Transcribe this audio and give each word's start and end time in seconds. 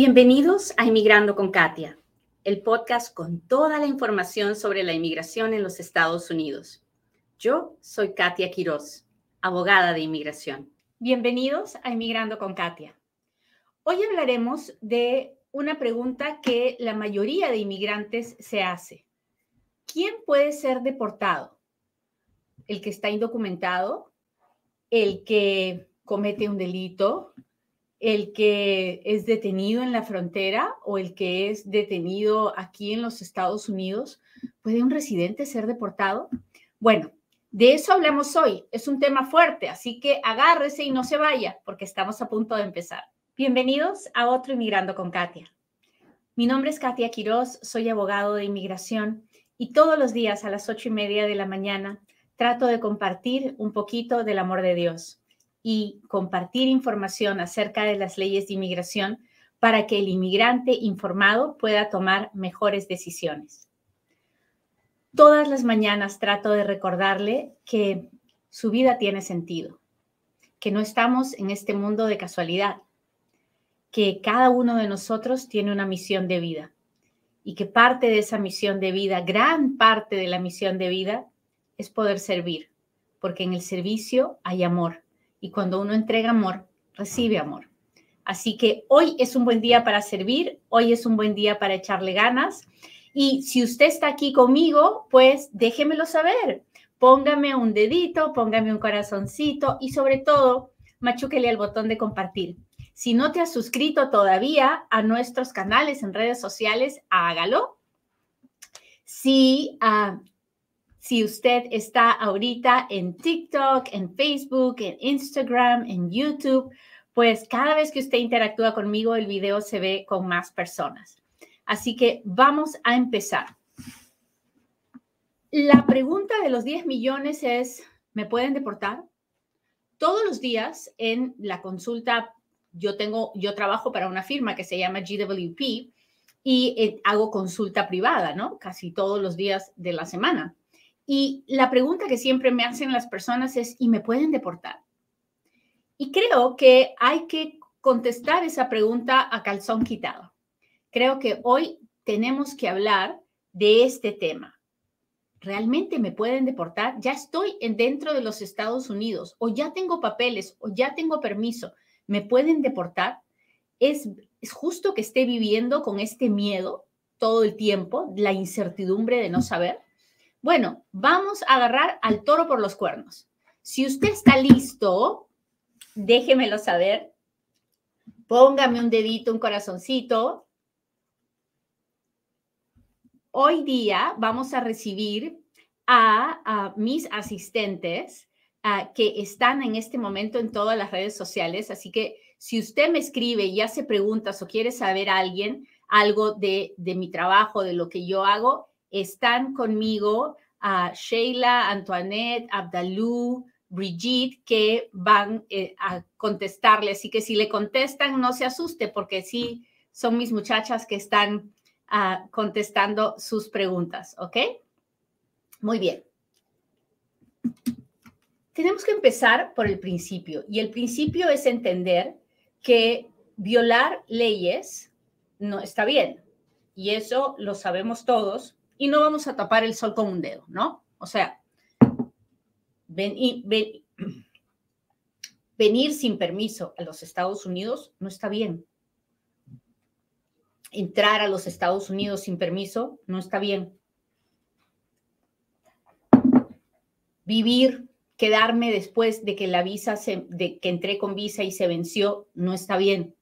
Bienvenidos 0.00 0.72
a 0.76 0.84
Inmigrando 0.84 1.34
con 1.34 1.50
Katia, 1.50 1.98
el 2.44 2.62
podcast 2.62 3.12
con 3.12 3.40
toda 3.40 3.80
la 3.80 3.86
información 3.86 4.54
sobre 4.54 4.84
la 4.84 4.92
inmigración 4.92 5.54
en 5.54 5.64
los 5.64 5.80
Estados 5.80 6.30
Unidos. 6.30 6.84
Yo 7.36 7.76
soy 7.80 8.14
Katia 8.14 8.48
Quiroz, 8.52 9.08
abogada 9.40 9.92
de 9.94 9.98
inmigración. 9.98 10.70
Bienvenidos 11.00 11.78
a 11.82 11.90
Inmigrando 11.90 12.38
con 12.38 12.54
Katia. 12.54 12.96
Hoy 13.82 14.00
hablaremos 14.04 14.72
de 14.80 15.36
una 15.50 15.80
pregunta 15.80 16.40
que 16.42 16.76
la 16.78 16.94
mayoría 16.94 17.50
de 17.50 17.56
inmigrantes 17.56 18.36
se 18.38 18.62
hace. 18.62 19.04
¿Quién 19.84 20.14
puede 20.24 20.52
ser 20.52 20.82
deportado? 20.82 21.58
¿El 22.68 22.80
que 22.80 22.90
está 22.90 23.10
indocumentado? 23.10 24.12
¿El 24.90 25.24
que 25.24 25.88
comete 26.04 26.48
un 26.48 26.56
delito? 26.56 27.34
El 28.00 28.32
que 28.32 29.00
es 29.04 29.26
detenido 29.26 29.82
en 29.82 29.92
la 29.92 30.02
frontera 30.02 30.74
o 30.84 30.98
el 30.98 31.14
que 31.14 31.50
es 31.50 31.68
detenido 31.68 32.54
aquí 32.56 32.92
en 32.92 33.02
los 33.02 33.22
Estados 33.22 33.68
Unidos, 33.68 34.20
¿puede 34.62 34.82
un 34.82 34.90
residente 34.90 35.46
ser 35.46 35.66
deportado? 35.66 36.28
Bueno, 36.78 37.10
de 37.50 37.74
eso 37.74 37.92
hablamos 37.92 38.36
hoy. 38.36 38.64
Es 38.70 38.86
un 38.86 39.00
tema 39.00 39.26
fuerte, 39.26 39.68
así 39.68 39.98
que 39.98 40.20
agárrese 40.22 40.84
y 40.84 40.90
no 40.90 41.02
se 41.02 41.16
vaya, 41.16 41.58
porque 41.64 41.84
estamos 41.84 42.22
a 42.22 42.28
punto 42.28 42.54
de 42.54 42.62
empezar. 42.62 43.04
Bienvenidos 43.36 44.08
a 44.14 44.28
otro 44.28 44.52
Inmigrando 44.52 44.94
con 44.94 45.10
Katia. 45.10 45.52
Mi 46.36 46.46
nombre 46.46 46.70
es 46.70 46.78
Katia 46.78 47.10
Quiroz, 47.10 47.58
soy 47.62 47.88
abogado 47.88 48.34
de 48.34 48.44
inmigración 48.44 49.28
y 49.56 49.72
todos 49.72 49.98
los 49.98 50.12
días 50.12 50.44
a 50.44 50.50
las 50.50 50.68
ocho 50.68 50.88
y 50.88 50.92
media 50.92 51.26
de 51.26 51.34
la 51.34 51.46
mañana 51.46 52.00
trato 52.36 52.66
de 52.66 52.78
compartir 52.78 53.56
un 53.58 53.72
poquito 53.72 54.22
del 54.22 54.38
amor 54.38 54.62
de 54.62 54.76
Dios 54.76 55.20
y 55.62 56.00
compartir 56.08 56.68
información 56.68 57.40
acerca 57.40 57.84
de 57.84 57.96
las 57.96 58.18
leyes 58.18 58.48
de 58.48 58.54
inmigración 58.54 59.18
para 59.58 59.86
que 59.86 59.98
el 59.98 60.08
inmigrante 60.08 60.72
informado 60.72 61.56
pueda 61.58 61.90
tomar 61.90 62.30
mejores 62.32 62.88
decisiones. 62.88 63.68
Todas 65.14 65.48
las 65.48 65.64
mañanas 65.64 66.18
trato 66.18 66.50
de 66.50 66.64
recordarle 66.64 67.54
que 67.64 68.08
su 68.50 68.70
vida 68.70 68.98
tiene 68.98 69.20
sentido, 69.20 69.80
que 70.60 70.70
no 70.70 70.80
estamos 70.80 71.34
en 71.38 71.50
este 71.50 71.74
mundo 71.74 72.06
de 72.06 72.18
casualidad, 72.18 72.76
que 73.90 74.20
cada 74.22 74.50
uno 74.50 74.76
de 74.76 74.86
nosotros 74.86 75.48
tiene 75.48 75.72
una 75.72 75.86
misión 75.86 76.28
de 76.28 76.40
vida 76.40 76.72
y 77.42 77.54
que 77.54 77.66
parte 77.66 78.08
de 78.08 78.18
esa 78.18 78.38
misión 78.38 78.78
de 78.78 78.92
vida, 78.92 79.22
gran 79.22 79.76
parte 79.76 80.16
de 80.16 80.28
la 80.28 80.38
misión 80.38 80.78
de 80.78 80.88
vida, 80.88 81.26
es 81.78 81.90
poder 81.90 82.18
servir, 82.18 82.70
porque 83.18 83.44
en 83.44 83.54
el 83.54 83.62
servicio 83.62 84.38
hay 84.44 84.62
amor 84.62 85.02
y 85.40 85.50
cuando 85.50 85.80
uno 85.80 85.92
entrega 85.92 86.30
amor, 86.30 86.66
recibe 86.94 87.38
amor. 87.38 87.68
Así 88.24 88.56
que 88.56 88.84
hoy 88.88 89.16
es 89.18 89.36
un 89.36 89.44
buen 89.44 89.60
día 89.60 89.84
para 89.84 90.02
servir, 90.02 90.60
hoy 90.68 90.92
es 90.92 91.06
un 91.06 91.16
buen 91.16 91.34
día 91.34 91.58
para 91.58 91.74
echarle 91.74 92.12
ganas. 92.12 92.62
Y 93.14 93.42
si 93.42 93.62
usted 93.62 93.86
está 93.86 94.08
aquí 94.08 94.32
conmigo, 94.32 95.06
pues 95.10 95.48
déjemelo 95.52 96.04
saber. 96.04 96.64
Póngame 96.98 97.54
un 97.54 97.72
dedito, 97.72 98.32
póngame 98.32 98.72
un 98.72 98.78
corazoncito 98.78 99.78
y 99.80 99.92
sobre 99.92 100.18
todo, 100.18 100.72
machúquele 101.00 101.48
al 101.48 101.56
botón 101.56 101.88
de 101.88 101.96
compartir. 101.96 102.56
Si 102.92 103.14
no 103.14 103.32
te 103.32 103.40
has 103.40 103.52
suscrito 103.52 104.10
todavía 104.10 104.84
a 104.90 105.02
nuestros 105.02 105.52
canales 105.52 106.02
en 106.02 106.12
redes 106.12 106.40
sociales, 106.40 107.00
hágalo. 107.08 107.78
Si 109.04 109.78
uh, 109.80 110.20
si 110.98 111.24
usted 111.24 111.64
está 111.70 112.12
ahorita 112.12 112.86
en 112.90 113.16
TikTok, 113.16 113.88
en 113.92 114.14
Facebook, 114.14 114.76
en 114.80 114.96
Instagram, 115.00 115.86
en 115.88 116.10
YouTube, 116.10 116.70
pues 117.14 117.46
cada 117.48 117.74
vez 117.74 117.90
que 117.90 118.00
usted 118.00 118.18
interactúa 118.18 118.74
conmigo, 118.74 119.14
el 119.14 119.26
video 119.26 119.60
se 119.60 119.80
ve 119.80 120.04
con 120.08 120.26
más 120.26 120.52
personas. 120.52 121.16
Así 121.64 121.96
que 121.96 122.22
vamos 122.24 122.76
a 122.84 122.96
empezar. 122.96 123.56
La 125.50 125.86
pregunta 125.86 126.34
de 126.42 126.50
los 126.50 126.64
10 126.64 126.86
millones 126.86 127.42
es, 127.42 127.82
¿me 128.12 128.26
pueden 128.26 128.54
deportar? 128.54 129.02
Todos 129.96 130.24
los 130.24 130.40
días 130.40 130.94
en 130.98 131.34
la 131.38 131.62
consulta, 131.62 132.34
yo 132.72 132.96
tengo, 132.96 133.32
yo 133.34 133.54
trabajo 133.54 133.90
para 133.90 134.08
una 134.08 134.22
firma 134.22 134.54
que 134.54 134.64
se 134.64 134.78
llama 134.78 135.00
GWP 135.00 135.60
y 136.42 136.74
eh, 136.78 137.00
hago 137.04 137.30
consulta 137.30 137.88
privada, 137.88 138.34
¿no? 138.34 138.58
Casi 138.58 138.92
todos 138.92 139.20
los 139.20 139.36
días 139.36 139.72
de 139.76 139.92
la 139.92 140.06
semana. 140.06 140.54
Y 141.10 141.42
la 141.48 141.70
pregunta 141.70 142.06
que 142.06 142.18
siempre 142.18 142.50
me 142.50 142.64
hacen 142.64 142.92
las 142.92 143.06
personas 143.06 143.56
es, 143.56 143.76
¿y 143.78 143.88
me 143.88 144.00
pueden 144.00 144.30
deportar? 144.30 144.84
Y 145.96 146.12
creo 146.12 146.54
que 146.54 146.94
hay 147.00 147.26
que 147.26 147.58
contestar 147.80 148.44
esa 148.44 148.68
pregunta 148.68 149.26
a 149.34 149.42
calzón 149.42 149.84
quitado. 149.84 150.34
Creo 150.90 151.18
que 151.18 151.40
hoy 151.44 151.78
tenemos 152.04 152.54
que 152.54 152.68
hablar 152.68 153.22
de 153.52 153.84
este 153.84 154.12
tema. 154.12 154.60
¿Realmente 155.40 155.98
me 155.98 156.12
pueden 156.12 156.44
deportar? 156.44 156.96
Ya 157.00 157.12
estoy 157.12 157.56
en 157.62 157.78
dentro 157.78 158.12
de 158.12 158.20
los 158.20 158.42
Estados 158.42 158.90
Unidos 158.90 159.34
o 159.38 159.48
ya 159.48 159.72
tengo 159.72 160.00
papeles 160.00 160.58
o 160.58 160.68
ya 160.74 160.94
tengo 160.94 161.20
permiso. 161.20 161.72
¿Me 162.06 162.20
pueden 162.20 162.60
deportar? 162.60 163.22
¿Es, 163.78 164.06
es 164.42 164.52
justo 164.52 164.92
que 164.92 165.00
esté 165.00 165.24
viviendo 165.24 165.80
con 165.82 166.00
este 166.00 166.28
miedo 166.28 166.84
todo 167.16 167.44
el 167.44 167.56
tiempo, 167.56 168.12
la 168.14 168.32
incertidumbre 168.32 169.16
de 169.22 169.30
no 169.30 169.40
saber? 169.40 169.87
Bueno, 170.40 170.84
vamos 170.92 171.42
a 171.42 171.56
agarrar 171.56 171.98
al 172.00 172.22
toro 172.22 172.46
por 172.46 172.60
los 172.60 172.76
cuernos. 172.76 173.28
Si 173.60 173.84
usted 173.84 174.08
está 174.08 174.36
listo, 174.36 175.28
déjemelo 175.94 176.58
saber. 176.58 177.12
Póngame 178.28 178.78
un 178.78 178.88
dedito, 178.88 179.32
un 179.32 179.40
corazoncito. 179.40 180.46
Hoy 183.32 183.64
día 183.64 184.14
vamos 184.18 184.54
a 184.54 184.60
recibir 184.60 185.42
a, 185.86 186.72
mis 186.76 187.08
asistentes 187.10 188.28
que 188.94 189.20
están 189.20 189.62
en 189.62 189.74
este 189.74 189.98
momento 189.98 190.38
en 190.38 190.52
todas 190.52 190.78
las 190.78 190.92
redes 190.92 191.16
sociales. 191.16 191.70
Así 191.70 191.90
que 191.90 192.16
si 192.38 192.60
usted 192.60 192.90
me 192.90 193.00
escribe 193.00 193.44
y 193.44 193.60
hace 193.60 193.82
preguntas 193.82 194.40
o 194.40 194.46
quiere 194.46 194.70
saber 194.70 195.08
a 195.08 195.18
alguien 195.18 195.66
algo 195.88 196.34
de, 196.34 196.74
de 196.76 196.94
mi 196.94 197.10
trabajo, 197.10 197.62
de 197.62 197.72
lo 197.72 197.88
que 197.88 198.06
yo 198.06 198.24
hago, 198.24 198.67
están 198.90 199.54
conmigo 199.54 200.36
a 200.60 200.92
Sheila, 200.94 201.70
Antoinette, 201.70 202.48
Abdalú, 202.50 203.46
Brigitte, 203.68 204.42
que 204.44 204.90
van 204.92 205.44
eh, 205.50 205.74
a 205.78 206.02
contestarle. 206.16 206.92
Así 206.92 207.10
que 207.10 207.20
si 207.20 207.36
le 207.36 207.48
contestan, 207.48 208.20
no 208.20 208.32
se 208.32 208.44
asuste, 208.44 208.88
porque 208.88 209.22
sí 209.22 209.64
son 209.92 210.16
mis 210.16 210.32
muchachas 210.32 210.86
que 210.86 210.96
están 210.96 211.52
ah, 211.88 212.26
contestando 212.30 213.14
sus 213.18 213.48
preguntas, 213.48 214.14
¿ok? 214.18 214.36
Muy 215.60 215.78
bien. 215.78 216.04
Tenemos 218.52 218.84
que 218.84 218.92
empezar 218.92 219.54
por 219.54 219.66
el 219.66 219.78
principio, 219.78 220.44
y 220.48 220.58
el 220.58 220.70
principio 220.70 221.28
es 221.28 221.46
entender 221.46 222.16
que 222.60 223.08
violar 223.36 224.02
leyes 224.08 224.92
no 225.38 225.60
está 225.60 225.84
bien, 225.84 226.20
y 226.74 226.90
eso 226.90 227.36
lo 227.38 227.54
sabemos 227.54 228.04
todos, 228.04 228.57
y 228.78 228.88
no 228.88 229.00
vamos 229.00 229.26
a 229.26 229.36
tapar 229.36 229.64
el 229.64 229.74
sol 229.74 229.94
con 229.94 230.06
un 230.06 230.22
dedo, 230.22 230.44
¿no? 230.48 230.84
O 230.98 231.06
sea, 231.06 231.42
venir 235.56 235.92
sin 235.92 236.16
permiso 236.16 236.74
a 236.78 236.84
los 236.84 237.02
Estados 237.02 237.44
Unidos 237.44 237.92
no 237.98 238.08
está 238.08 238.28
bien. 238.28 238.64
Entrar 240.70 241.20
a 241.20 241.28
los 241.28 241.46
Estados 241.46 241.90
Unidos 241.90 242.22
sin 242.22 242.38
permiso 242.38 243.00
no 243.06 243.18
está 243.18 243.38
bien. 243.38 243.76
Vivir, 247.24 247.88
quedarme 248.16 248.72
después 248.72 249.24
de 249.24 249.36
que 249.36 249.48
la 249.48 249.62
visa 249.62 249.96
se, 249.96 250.26
de 250.28 250.58
que 250.58 250.68
entré 250.68 250.98
con 250.98 251.14
visa 251.14 251.42
y 251.42 251.52
se 251.52 251.66
venció, 251.66 252.28
no 252.34 252.54
está 252.54 252.76
bien. 252.76 253.14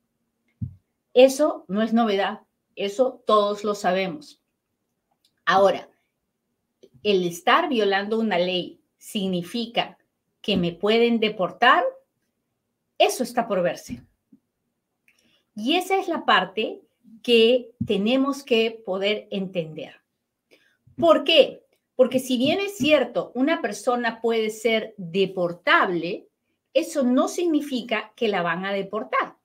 Eso 1.14 1.64
no 1.66 1.82
es 1.82 1.92
novedad, 1.92 2.42
eso 2.76 3.22
todos 3.26 3.64
lo 3.64 3.74
sabemos. 3.74 4.42
Ahora, 5.46 5.88
el 7.04 7.24
estar 7.24 7.68
violando 7.68 8.18
una 8.18 8.36
ley 8.36 8.80
significa 8.98 9.96
que 10.42 10.56
me 10.56 10.72
pueden 10.72 11.20
deportar, 11.20 11.84
eso 12.98 13.22
está 13.22 13.46
por 13.46 13.62
verse. 13.62 14.02
Y 15.54 15.76
esa 15.76 15.98
es 15.98 16.08
la 16.08 16.24
parte 16.24 16.82
que 17.22 17.70
tenemos 17.86 18.42
que 18.42 18.82
poder 18.84 19.28
entender. 19.30 19.94
¿Por 20.96 21.22
qué? 21.22 21.62
Porque 21.94 22.18
si 22.18 22.36
bien 22.38 22.58
es 22.58 22.76
cierto, 22.76 23.30
una 23.34 23.62
persona 23.62 24.20
puede 24.20 24.50
ser 24.50 24.94
deportable, 24.96 26.26
eso 26.74 27.04
no 27.04 27.28
significa 27.28 28.12
que 28.16 28.26
la 28.28 28.42
van 28.42 28.64
a 28.66 28.72
deportar. 28.72 29.36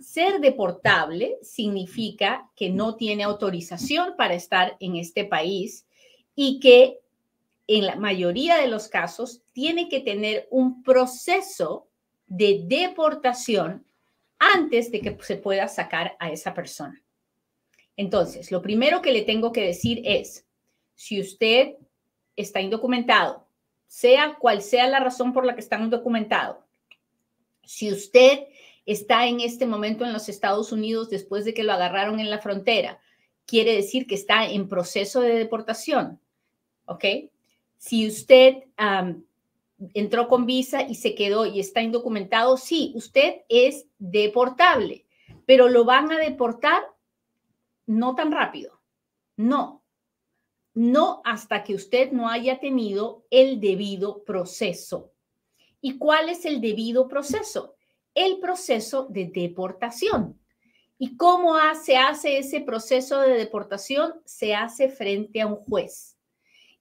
Ser 0.00 0.40
deportable 0.40 1.38
significa 1.42 2.50
que 2.54 2.70
no 2.70 2.96
tiene 2.96 3.24
autorización 3.24 4.14
para 4.16 4.34
estar 4.34 4.76
en 4.80 4.96
este 4.96 5.24
país 5.24 5.86
y 6.34 6.60
que 6.60 7.00
en 7.66 7.86
la 7.86 7.96
mayoría 7.96 8.56
de 8.56 8.68
los 8.68 8.88
casos 8.88 9.42
tiene 9.52 9.88
que 9.88 10.00
tener 10.00 10.46
un 10.50 10.82
proceso 10.82 11.88
de 12.26 12.62
deportación 12.66 13.84
antes 14.38 14.90
de 14.90 15.00
que 15.00 15.16
se 15.22 15.36
pueda 15.36 15.66
sacar 15.68 16.16
a 16.18 16.30
esa 16.30 16.54
persona. 16.54 17.02
Entonces, 17.96 18.50
lo 18.52 18.60
primero 18.60 19.00
que 19.00 19.12
le 19.12 19.22
tengo 19.22 19.52
que 19.52 19.62
decir 19.62 20.02
es, 20.04 20.46
si 20.94 21.20
usted 21.20 21.76
está 22.36 22.60
indocumentado, 22.60 23.46
sea 23.86 24.36
cual 24.38 24.60
sea 24.62 24.86
la 24.88 25.00
razón 25.00 25.32
por 25.32 25.46
la 25.46 25.54
que 25.54 25.60
está 25.60 25.78
indocumentado, 25.78 26.62
si 27.64 27.90
usted 27.90 28.46
está 28.86 29.26
en 29.26 29.40
este 29.40 29.66
momento 29.66 30.04
en 30.04 30.12
los 30.12 30.28
Estados 30.28 30.72
Unidos 30.72 31.10
después 31.10 31.44
de 31.44 31.52
que 31.52 31.64
lo 31.64 31.72
agarraron 31.72 32.20
en 32.20 32.30
la 32.30 32.38
frontera, 32.38 33.00
quiere 33.44 33.74
decir 33.74 34.06
que 34.06 34.14
está 34.14 34.48
en 34.48 34.68
proceso 34.68 35.20
de 35.20 35.34
deportación, 35.34 36.20
¿ok? 36.86 37.04
Si 37.76 38.06
usted 38.06 38.64
entró 39.92 40.28
con 40.28 40.46
visa 40.46 40.82
y 40.82 40.94
se 40.94 41.14
quedó 41.14 41.44
y 41.46 41.60
está 41.60 41.82
indocumentado, 41.82 42.56
sí, 42.56 42.92
usted 42.94 43.42
es 43.48 43.86
deportable, 43.98 45.04
pero 45.44 45.68
lo 45.68 45.84
van 45.84 46.10
a 46.12 46.18
deportar 46.18 46.82
no 47.86 48.14
tan 48.14 48.32
rápido. 48.32 48.80
No, 49.36 49.82
no 50.74 51.20
hasta 51.24 51.62
que 51.62 51.74
usted 51.74 52.12
no 52.12 52.28
haya 52.28 52.58
tenido 52.58 53.26
el 53.30 53.60
debido 53.60 54.24
proceso. 54.24 55.12
¿Y 55.80 55.98
cuál 55.98 56.28
es 56.28 56.44
el 56.44 56.60
debido 56.60 57.06
proceso? 57.06 57.75
El 58.16 58.40
proceso 58.40 59.06
de 59.10 59.26
deportación. 59.26 60.40
¿Y 60.98 61.18
cómo 61.18 61.54
se 61.82 61.98
hace 61.98 62.38
ese 62.38 62.62
proceso 62.62 63.20
de 63.20 63.34
deportación? 63.34 64.14
Se 64.24 64.54
hace 64.54 64.88
frente 64.88 65.42
a 65.42 65.46
un 65.46 65.56
juez. 65.56 66.16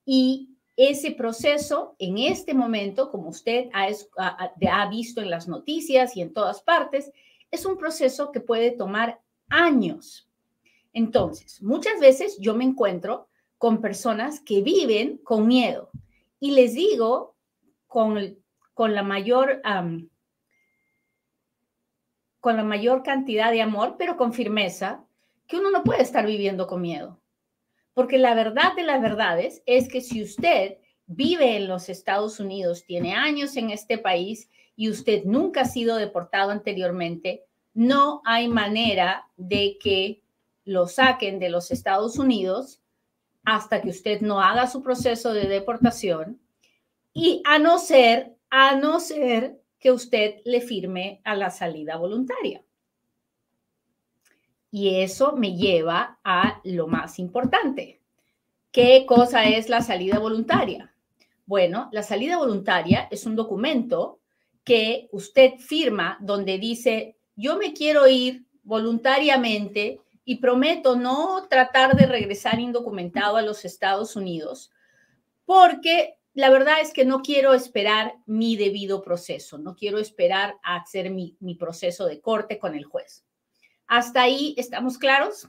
Y 0.06 0.56
ese 0.78 1.12
proceso, 1.12 1.98
en 2.00 2.20
este 2.20 2.54
momento, 2.54 3.12
como 3.12 3.28
usted 3.28 3.68
ha, 3.74 4.90
visto 4.90 5.22
en 5.22 5.30
las 5.30 5.50
noticias 5.50 6.16
y 6.16 6.22
en 6.22 6.34
todas 6.34 6.62
partes, 6.62 7.12
es 7.52 7.66
un 7.66 7.78
proceso 7.78 8.32
que 8.32 8.40
puede 8.40 8.72
tomar 8.72 9.20
años. 9.50 10.30
Entonces, 10.94 11.62
muchas 11.62 12.00
veces 12.00 12.38
yo 12.40 12.56
me 12.56 12.64
encuentro 12.64 13.28
con 13.58 13.82
personas 13.82 14.40
que 14.40 14.62
viven 14.62 15.18
con 15.18 15.48
miedo 15.48 15.90
y 16.40 16.52
les 16.52 16.76
digo 16.76 17.36
con, 17.88 18.38
con 18.74 18.96
la 18.96 19.04
mayor... 19.04 19.62
con 22.46 22.58
la 22.58 22.64
mayor 22.64 23.02
cantidad 23.02 23.52
de 23.52 23.64
amor, 23.64 23.96
pero 23.98 24.18
con 24.18 24.32
firmeza, 24.32 25.04
que 25.48 25.58
uno 25.58 25.72
no 25.72 25.84
puede 25.84 26.04
estar 26.04 26.28
viviendo 26.28 26.68
con 26.68 26.80
miedo. 26.80 27.20
Porque 27.96 28.20
la 28.20 28.36
verdad 28.36 28.76
de 28.76 28.84
las 28.84 29.02
verdades 29.02 29.64
es 29.66 29.88
que 29.88 30.00
si 30.00 30.22
usted 30.22 30.78
vive 31.08 31.58
en 31.58 31.68
los 31.68 31.90
Estados 31.90 32.40
Unidos, 32.40 32.84
tiene 32.86 33.16
años 33.16 33.58
en 33.58 33.72
este 33.72 33.98
país 33.98 34.48
y 34.76 34.92
usted 34.92 35.24
nunca 35.26 35.62
ha 35.62 35.66
sido 35.66 35.96
deportado 35.96 36.52
anteriormente, 36.52 37.46
no 37.74 38.22
hay 38.26 38.48
manera 38.48 39.28
de 39.38 39.80
que 39.82 40.22
lo 40.66 40.86
saquen 40.86 41.40
de 41.40 41.50
los 41.50 41.72
Estados 41.72 42.20
Unidos 42.20 42.80
hasta 43.44 43.82
que 43.82 43.90
usted 43.90 44.22
no 44.22 44.40
haga 44.40 44.68
su 44.68 44.84
proceso 44.84 45.34
de 45.34 45.48
deportación 45.48 46.40
y 47.12 47.42
a 47.44 47.58
no 47.58 47.80
ser, 47.80 48.36
a 48.52 48.76
no 48.76 49.00
ser 49.00 49.60
que 49.80 49.92
usted 49.92 50.42
le 50.46 50.62
firme 50.62 51.22
a 51.24 51.36
la 51.36 51.50
salida 51.50 51.98
voluntaria. 51.98 52.64
Y 54.72 55.02
eso 55.02 55.36
me 55.38 55.56
lleva 55.56 56.20
a 56.24 56.60
lo 56.64 56.88
más 56.88 57.20
importante. 57.20 58.02
¿Qué 58.72 59.06
cosa 59.08 59.46
es 59.46 59.70
la 59.70 59.82
salida 59.82 60.20
voluntaria? 60.20 60.94
Bueno, 61.46 61.90
la 61.94 62.04
salida 62.04 62.38
voluntaria 62.38 63.08
es 63.10 63.26
un 63.26 63.36
documento 63.36 64.20
que 64.66 65.08
usted 65.12 65.54
firma 65.60 66.18
donde 66.20 66.58
dice, 66.58 67.16
yo 67.36 67.58
me 67.58 67.74
quiero 67.74 68.08
ir 68.08 68.46
voluntariamente 68.64 70.02
y 70.26 70.38
prometo 70.38 70.96
no 70.96 71.48
tratar 71.48 71.96
de 71.96 72.08
regresar 72.08 72.60
indocumentado 72.60 73.38
a 73.38 73.44
los 73.44 73.64
Estados 73.64 74.16
Unidos, 74.16 74.72
porque 75.46 76.18
la 76.36 76.50
verdad 76.50 76.82
es 76.82 76.92
que 76.92 77.06
no 77.06 77.22
quiero 77.22 77.54
esperar 77.54 78.18
mi 78.26 78.58
debido 78.58 79.02
proceso, 79.02 79.58
no 79.58 79.74
quiero 79.74 80.00
esperar 80.00 80.60
a 80.64 80.76
hacer 80.76 81.10
mi, 81.10 81.38
proceso 81.58 82.06
de 82.06 82.20
corte 82.20 82.60
con 82.60 82.76
el 82.76 82.84
juez. 82.84 83.26
¿Hasta 83.88 84.22
ahí 84.22 84.54
estamos 84.58 84.98
claros? 84.98 85.48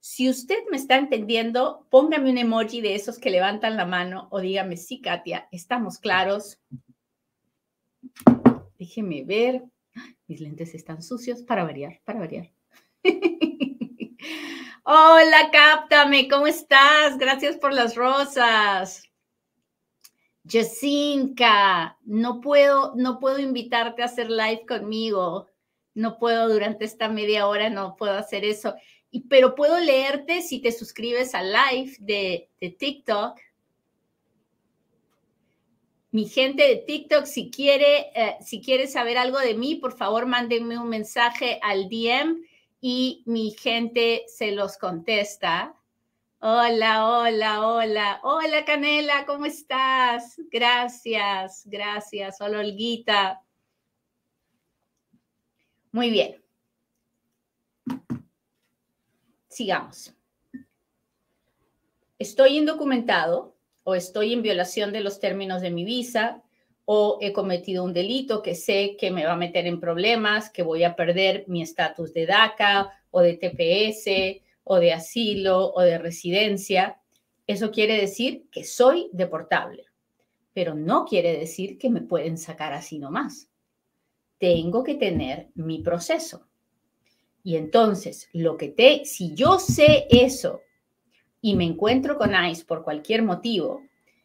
Si 0.00 0.28
usted 0.28 0.58
me 0.72 0.76
está 0.76 0.96
entendiendo, 0.96 1.86
póngame 1.90 2.28
un 2.30 2.38
emoji 2.38 2.80
de 2.80 2.96
esos 2.96 3.20
que 3.20 3.30
levantan 3.30 3.76
la 3.76 3.86
mano 3.86 4.26
o 4.32 4.40
dígame, 4.40 4.76
sí, 4.76 5.00
Katia, 5.00 5.48
estamos 5.52 5.98
claros. 5.98 6.58
Déjeme 8.80 9.22
ver. 9.22 9.62
Mis 10.26 10.40
lentes 10.40 10.74
están 10.74 11.04
sucios 11.04 11.42
para 11.44 11.62
variar, 11.62 12.00
para 12.04 12.18
variar. 12.18 12.50
Hola, 14.84 15.50
cáptame, 15.52 16.28
¿cómo 16.28 16.48
estás? 16.48 17.16
Gracias 17.16 17.56
por 17.58 17.72
las 17.72 17.94
rosas. 17.94 19.11
Jacinka, 20.48 21.98
no 22.04 22.40
puedo, 22.40 22.94
no 22.96 23.20
puedo 23.20 23.38
invitarte 23.38 24.02
a 24.02 24.06
hacer 24.06 24.30
live 24.30 24.64
conmigo. 24.66 25.48
No 25.94 26.18
puedo 26.18 26.48
durante 26.48 26.84
esta 26.84 27.08
media 27.08 27.46
hora, 27.46 27.70
no 27.70 27.96
puedo 27.96 28.14
hacer 28.14 28.44
eso. 28.44 28.74
Y, 29.10 29.28
pero 29.28 29.54
puedo 29.54 29.78
leerte 29.78 30.42
si 30.42 30.60
te 30.60 30.72
suscribes 30.72 31.34
al 31.34 31.52
live 31.52 31.96
de, 32.00 32.50
de 32.60 32.70
TikTok. 32.70 33.38
Mi 36.10 36.28
gente 36.28 36.62
de 36.64 36.76
TikTok, 36.76 37.24
si 37.24 37.50
quiere, 37.50 38.10
eh, 38.14 38.36
si 38.40 38.62
saber 38.86 39.18
algo 39.18 39.38
de 39.38 39.54
mí, 39.54 39.76
por 39.76 39.96
favor, 39.96 40.26
mándenme 40.26 40.78
un 40.78 40.88
mensaje 40.88 41.58
al 41.62 41.88
DM 41.88 42.42
y 42.80 43.22
mi 43.26 43.52
gente 43.52 44.24
se 44.26 44.52
los 44.52 44.76
contesta. 44.76 45.74
Hola, 46.44 47.06
hola, 47.06 47.68
hola. 47.68 48.20
Hola, 48.24 48.64
Canela, 48.64 49.26
¿cómo 49.26 49.46
estás? 49.46 50.40
Gracias, 50.50 51.62
gracias. 51.66 52.40
Hola, 52.40 52.58
Olguita. 52.58 53.40
Muy 55.92 56.10
bien. 56.10 56.42
Sigamos. 59.46 60.16
Estoy 62.18 62.58
indocumentado 62.58 63.54
o 63.84 63.94
estoy 63.94 64.32
en 64.32 64.42
violación 64.42 64.92
de 64.92 65.02
los 65.02 65.20
términos 65.20 65.62
de 65.62 65.70
mi 65.70 65.84
visa 65.84 66.42
o 66.86 67.18
he 67.20 67.32
cometido 67.32 67.84
un 67.84 67.92
delito 67.92 68.42
que 68.42 68.56
sé 68.56 68.96
que 68.98 69.12
me 69.12 69.24
va 69.24 69.34
a 69.34 69.36
meter 69.36 69.68
en 69.68 69.78
problemas, 69.78 70.50
que 70.50 70.64
voy 70.64 70.82
a 70.82 70.96
perder 70.96 71.44
mi 71.46 71.62
estatus 71.62 72.12
de 72.12 72.26
DACA 72.26 72.90
o 73.12 73.20
de 73.20 73.34
TPS 73.34 74.42
o 74.64 74.76
de 74.78 74.92
asilo 74.92 75.72
o 75.72 75.80
de 75.82 75.98
residencia. 75.98 77.00
Eso 77.46 77.70
quiere 77.70 78.00
decir 78.00 78.46
que 78.50 78.64
soy 78.64 79.10
deportable, 79.12 79.84
pero 80.52 80.74
no 80.74 81.04
quiere 81.04 81.36
decir 81.36 81.78
que 81.78 81.90
me 81.90 82.02
pueden 82.02 82.38
sacar 82.38 82.72
así 82.72 82.98
nomás. 82.98 83.48
Tengo 84.38 84.82
que 84.82 84.94
tener 84.94 85.48
mi 85.54 85.80
proceso. 85.82 86.46
Y 87.44 87.56
entonces, 87.56 88.28
lo 88.32 88.56
que 88.56 88.68
te, 88.68 89.04
si 89.04 89.34
yo 89.34 89.58
sé 89.58 90.06
eso 90.10 90.60
y 91.40 91.56
me 91.56 91.64
encuentro 91.64 92.16
con 92.16 92.32
ICE 92.32 92.64
por 92.64 92.84
cualquier 92.84 93.22
motivo, 93.22 93.82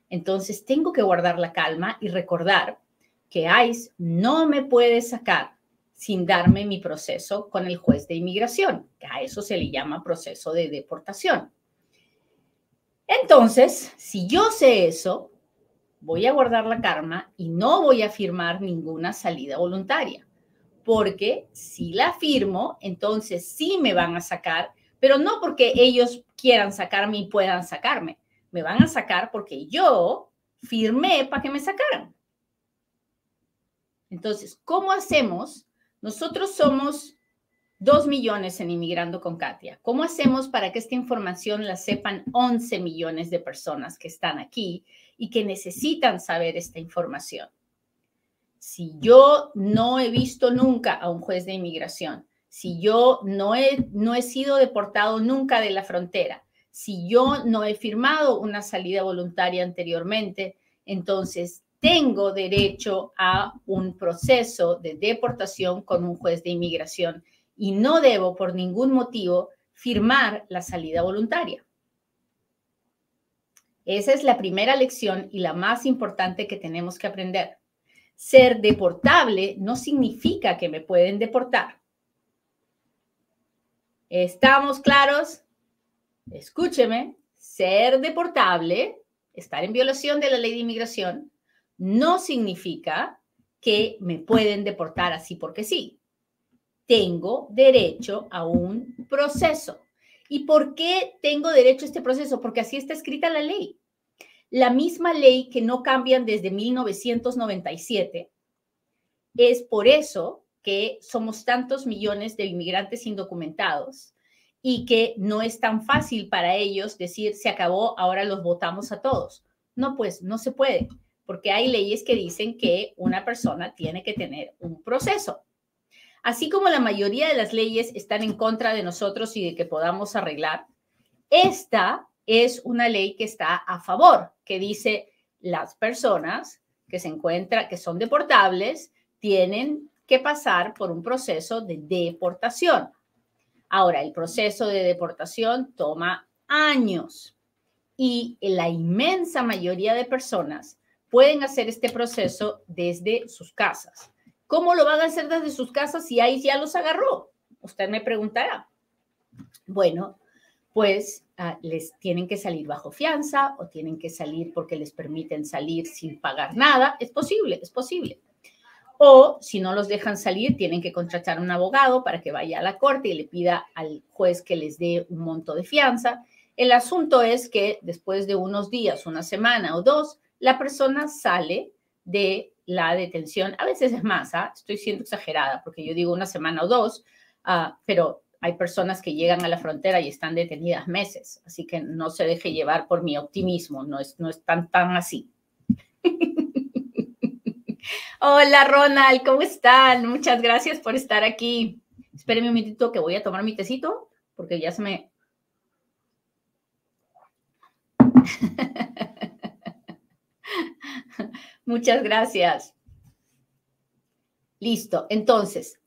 entonces 0.10 0.66
tengo 0.66 0.94
que 0.94 1.02
guardar 1.02 1.40
la 1.40 1.52
calma 1.52 1.98
y 2.00 2.10
recordar 2.10 2.80
que 3.30 3.48
ICE 3.68 3.92
no 3.98 4.48
me 4.48 4.64
puede 4.64 5.02
sacar 5.02 5.57
sin 5.98 6.28
darme 6.28 6.64
mi 6.64 6.78
proceso 6.78 7.50
con 7.50 7.66
el 7.66 7.78
juez 7.78 8.08
de 8.08 8.14
inmigración, 8.14 8.88
que 9.00 9.08
a 9.08 9.22
eso 9.22 9.42
se 9.42 9.58
le 9.58 9.72
llama 9.72 10.04
proceso 10.04 10.54
de 10.54 10.70
deportación. 10.70 11.52
Entonces, 13.08 13.92
si 13.98 14.28
yo 14.28 14.52
sé 14.52 14.88
eso, 14.88 15.32
voy 16.00 16.28
a 16.28 16.34
guardar 16.34 16.68
la 16.68 16.80
calma 16.82 17.34
y 17.36 17.50
no 17.50 17.82
voy 17.82 18.04
a 18.04 18.12
firmar 18.12 18.62
ninguna 18.62 19.12
salida 19.12 19.58
voluntaria, 19.58 20.28
porque 20.84 21.50
si 21.52 21.94
la 21.94 22.14
firmo, 22.14 22.78
entonces 22.80 23.50
sí 23.50 23.80
me 23.82 23.96
van 23.96 24.16
a 24.16 24.22
sacar, 24.22 24.70
pero 25.00 25.18
no 25.18 25.42
porque 25.42 25.74
ellos 25.76 26.24
quieran 26.36 26.72
sacarme 26.72 27.18
y 27.18 27.28
puedan 27.28 27.64
sacarme, 27.64 28.20
me 28.52 28.62
van 28.62 28.84
a 28.84 28.88
sacar 28.88 29.32
porque 29.32 29.66
yo 29.66 30.32
firmé 30.62 31.26
para 31.26 31.42
que 31.42 31.50
me 31.50 31.60
sacaran. 31.60 32.14
Entonces, 34.12 34.62
¿cómo 34.64 34.92
hacemos? 34.92 35.67
Nosotros 36.02 36.56
somos 36.56 37.18
dos 37.80 38.08
millones 38.08 38.60
en 38.60 38.72
Inmigrando 38.72 39.22
con 39.22 39.38
Katia. 39.38 39.80
¿Cómo 39.82 40.04
hacemos 40.04 40.48
para 40.48 40.72
que 40.72 40.80
esta 40.80 40.96
información 40.96 41.66
la 41.66 41.76
sepan 41.76 42.24
11 42.32 42.80
millones 42.80 43.30
de 43.30 43.40
personas 43.40 43.98
que 43.98 44.08
están 44.08 44.40
aquí 44.40 44.86
y 45.18 45.30
que 45.30 45.46
necesitan 45.46 46.20
saber 46.20 46.58
esta 46.58 46.80
información? 46.80 47.50
Si 48.58 48.96
yo 49.00 49.52
no 49.54 50.00
he 50.00 50.10
visto 50.10 50.52
nunca 50.52 50.94
a 50.94 51.10
un 51.10 51.22
juez 51.22 51.46
de 51.46 51.54
inmigración, 51.54 52.28
si 52.48 52.82
yo 52.82 53.20
no 53.24 53.56
he, 53.56 53.88
no 53.92 54.16
he 54.16 54.22
sido 54.22 54.56
deportado 54.56 55.20
nunca 55.20 55.62
de 55.62 55.70
la 55.70 55.84
frontera, 55.84 56.44
si 56.72 57.08
yo 57.08 57.44
no 57.46 57.64
he 57.64 57.76
firmado 57.76 58.40
una 58.40 58.62
salida 58.62 59.04
voluntaria 59.04 59.64
anteriormente, 59.64 60.58
entonces 60.86 61.64
tengo 61.80 62.32
derecho 62.32 63.14
a 63.18 63.54
un 63.66 63.98
proceso 63.98 64.76
de 64.76 64.96
deportación 64.96 65.82
con 65.82 66.04
un 66.04 66.16
juez 66.16 66.44
de 66.44 66.52
inmigración 66.52 67.24
y 67.56 67.72
no 67.72 68.02
debo 68.02 68.36
por 68.36 68.54
ningún 68.56 68.92
motivo 68.92 69.50
firmar 69.74 70.46
la 70.50 70.62
salida 70.62 71.02
voluntaria. 71.02 71.64
Esa 73.86 74.12
es 74.14 74.24
la 74.24 74.38
primera 74.38 74.76
lección 74.76 75.30
y 75.32 75.40
la 75.40 75.54
más 75.54 75.86
importante 75.86 76.48
que 76.48 76.58
tenemos 76.58 76.98
que 76.98 77.08
aprender. 77.08 77.58
Ser 78.16 78.60
deportable 78.60 79.56
no 79.60 79.76
significa 79.76 80.58
que 80.58 80.68
me 80.68 80.82
pueden 80.82 81.20
deportar. 81.20 81.80
¿Estamos 84.10 84.80
claros? 84.80 85.42
Escúcheme, 86.32 87.16
ser 87.38 88.02
deportable, 88.02 89.02
estar 89.34 89.64
en 89.64 89.74
violación 89.74 90.20
de 90.20 90.32
la 90.32 90.38
ley 90.38 90.52
de 90.52 90.60
inmigración, 90.60 91.32
no 91.78 92.20
significa 92.20 93.22
que 93.62 93.98
me 94.00 94.20
pueden 94.20 94.64
deportar 94.64 95.14
así 95.14 95.36
porque 95.36 95.64
sí. 95.64 96.00
Tengo 96.86 97.48
derecho 97.52 98.28
a 98.32 98.46
un 98.46 98.96
proceso. 99.10 99.82
¿Y 100.30 100.46
por 100.46 100.74
qué 100.76 101.18
tengo 101.22 101.50
derecho 101.50 101.86
a 101.86 101.88
este 101.88 102.02
proceso? 102.02 102.42
Porque 102.42 102.62
así 102.62 102.78
está 102.78 102.94
escrita 102.94 103.30
la 103.30 103.42
ley. 103.42 103.80
La 104.50 104.70
misma 104.70 105.14
ley 105.14 105.50
que 105.50 105.62
no 105.62 105.84
cambian 105.84 106.26
desde 106.26 106.50
1997. 106.50 108.32
Es 109.36 109.64
por 109.64 109.88
eso 109.88 110.46
que 110.62 110.98
somos 111.02 111.46
tantos 111.46 111.86
millones 111.86 112.38
de 112.38 112.46
inmigrantes 112.46 113.06
indocumentados 113.06 114.14
y 114.62 114.86
que 114.86 115.14
no 115.18 115.42
es 115.42 115.60
tan 115.60 115.84
fácil 115.84 116.30
para 116.30 116.56
ellos 116.56 116.98
decir 116.98 117.36
se 117.36 117.50
acabó, 117.50 117.98
ahora 118.00 118.24
los 118.24 118.44
votamos 118.44 118.92
a 118.92 119.02
todos. 119.02 119.46
No, 119.76 119.96
pues 119.96 120.22
no 120.22 120.38
se 120.38 120.52
puede 120.52 120.90
porque 121.28 121.52
hay 121.52 121.68
leyes 121.68 122.04
que 122.04 122.16
dicen 122.16 122.58
que 122.58 122.94
una 122.96 123.26
persona 123.26 123.76
tiene 123.76 124.02
que 124.02 124.14
tener 124.14 124.56
un 124.60 124.82
proceso. 124.82 125.44
Así 126.24 126.50
como 126.50 126.70
la 126.70 126.80
mayoría 126.80 127.28
de 127.28 127.36
las 127.36 127.52
leyes 127.52 127.92
están 127.96 128.24
en 128.24 128.38
contra 128.38 128.74
de 128.74 128.82
nosotros 128.82 129.36
y 129.36 129.44
de 129.44 129.54
que 129.54 129.66
podamos 129.66 130.16
arreglar, 130.16 130.66
esta 131.30 132.08
es 132.26 132.62
una 132.64 132.88
ley 132.88 133.16
que 133.16 133.26
está 133.26 133.56
a 133.56 133.82
favor, 133.82 134.32
que 134.46 134.58
dice 134.58 135.12
las 135.42 135.76
personas 135.76 136.62
que 136.88 136.98
se 136.98 137.10
encuentran, 137.10 137.68
que 137.68 137.78
son 137.78 138.00
deportables, 138.00 138.94
tienen 139.20 139.92
que 140.06 140.20
pasar 140.20 140.74
por 140.74 140.92
un 140.92 141.04
proceso 141.04 141.60
de 141.60 141.78
deportación. 141.78 142.90
Ahora, 143.68 144.02
el 144.02 144.14
proceso 144.14 144.66
de 144.66 144.84
deportación 144.84 145.74
toma 145.74 146.30
años 146.48 147.36
y 147.98 148.38
la 148.40 148.70
inmensa 148.70 149.44
mayoría 149.44 149.94
de 149.94 150.06
personas 150.06 150.80
pueden 151.18 151.42
hacer 151.42 151.68
este 151.68 151.90
proceso 151.90 152.62
desde 152.68 153.28
sus 153.28 153.52
casas. 153.52 154.12
¿Cómo 154.46 154.76
lo 154.76 154.86
van 154.86 155.02
a 155.02 155.06
hacer 155.06 155.28
desde 155.28 155.50
sus 155.50 155.72
casas 155.72 156.06
si 156.06 156.20
ahí 156.20 156.44
ya 156.44 156.60
los 156.60 156.76
agarró? 156.76 157.32
Usted 157.60 157.90
me 157.90 158.02
preguntará. 158.02 158.70
Bueno, 159.66 160.20
pues 160.72 161.26
ah, 161.38 161.58
les 161.64 161.98
tienen 161.98 162.28
que 162.28 162.38
salir 162.38 162.68
bajo 162.68 162.92
fianza 162.92 163.56
o 163.58 163.66
tienen 163.66 163.98
que 163.98 164.12
salir 164.12 164.54
porque 164.54 164.76
les 164.76 164.92
permiten 164.92 165.44
salir 165.44 165.88
sin 165.88 166.22
pagar 166.22 166.56
nada. 166.56 166.98
Es 167.00 167.10
posible, 167.10 167.60
es 167.64 167.72
posible. 167.72 168.20
O 169.00 169.40
si 169.42 169.60
no 169.60 169.74
los 169.74 169.88
dejan 169.88 170.18
salir, 170.18 170.56
tienen 170.56 170.84
que 170.84 170.94
contratar 170.94 171.40
a 171.40 171.42
un 171.42 171.50
abogado 171.50 172.04
para 172.04 172.22
que 172.22 172.32
vaya 172.32 172.60
a 172.60 172.62
la 172.62 172.78
corte 172.78 173.08
y 173.08 173.16
le 173.16 173.24
pida 173.24 173.66
al 173.74 174.04
juez 174.12 174.44
que 174.44 174.56
les 174.56 174.78
dé 174.78 175.08
un 175.10 175.18
monto 175.18 175.56
de 175.56 175.64
fianza. 175.64 176.24
El 176.56 176.72
asunto 176.72 177.24
es 177.24 177.50
que 177.50 177.80
después 177.82 178.28
de 178.28 178.36
unos 178.36 178.70
días, 178.70 179.08
una 179.08 179.24
semana 179.24 179.76
o 179.76 179.82
dos, 179.82 180.20
la 180.40 180.58
persona 180.58 181.08
sale 181.08 181.72
de 182.04 182.54
la 182.66 182.96
detención. 182.96 183.56
A 183.58 183.66
veces 183.66 183.94
es 183.94 184.04
más, 184.04 184.34
¿ah? 184.36 184.52
estoy 184.54 184.78
siendo 184.78 185.04
exagerada 185.04 185.62
porque 185.64 185.86
yo 185.86 185.94
digo 185.94 186.14
una 186.14 186.26
semana 186.26 186.64
o 186.64 186.68
dos, 186.68 187.04
ah, 187.44 187.80
pero 187.86 188.24
hay 188.40 188.54
personas 188.54 189.02
que 189.02 189.16
llegan 189.16 189.44
a 189.44 189.48
la 189.48 189.58
frontera 189.58 190.00
y 190.00 190.10
están 190.10 190.36
detenidas 190.36 190.88
meses, 190.88 191.42
así 191.46 191.66
que 191.66 191.82
no 191.82 192.10
se 192.10 192.26
deje 192.26 192.54
llevar 192.54 192.88
por 192.88 193.04
mi 193.04 193.18
optimismo, 193.18 193.84
no 193.84 194.00
es, 194.00 194.20
no 194.20 194.30
es 194.30 194.44
tan, 194.44 194.70
tan 194.70 194.96
así. 194.96 195.32
Hola 198.20 198.66
Ronald, 198.66 199.24
¿cómo 199.26 199.42
están? 199.42 200.08
Muchas 200.08 200.42
gracias 200.42 200.80
por 200.80 200.96
estar 200.96 201.24
aquí. 201.24 201.82
Espérenme 202.14 202.50
un 202.50 202.56
minutito 202.56 202.92
que 202.92 203.00
voy 203.00 203.16
a 203.16 203.24
tomar 203.24 203.44
mi 203.44 203.56
tecito 203.56 204.10
porque 204.36 204.60
ya 204.60 204.72
se 204.72 204.82
me... 204.82 205.12
Muchas 211.66 212.04
gracias. 212.04 212.74
Listo. 214.60 215.06
Entonces, 215.10 215.80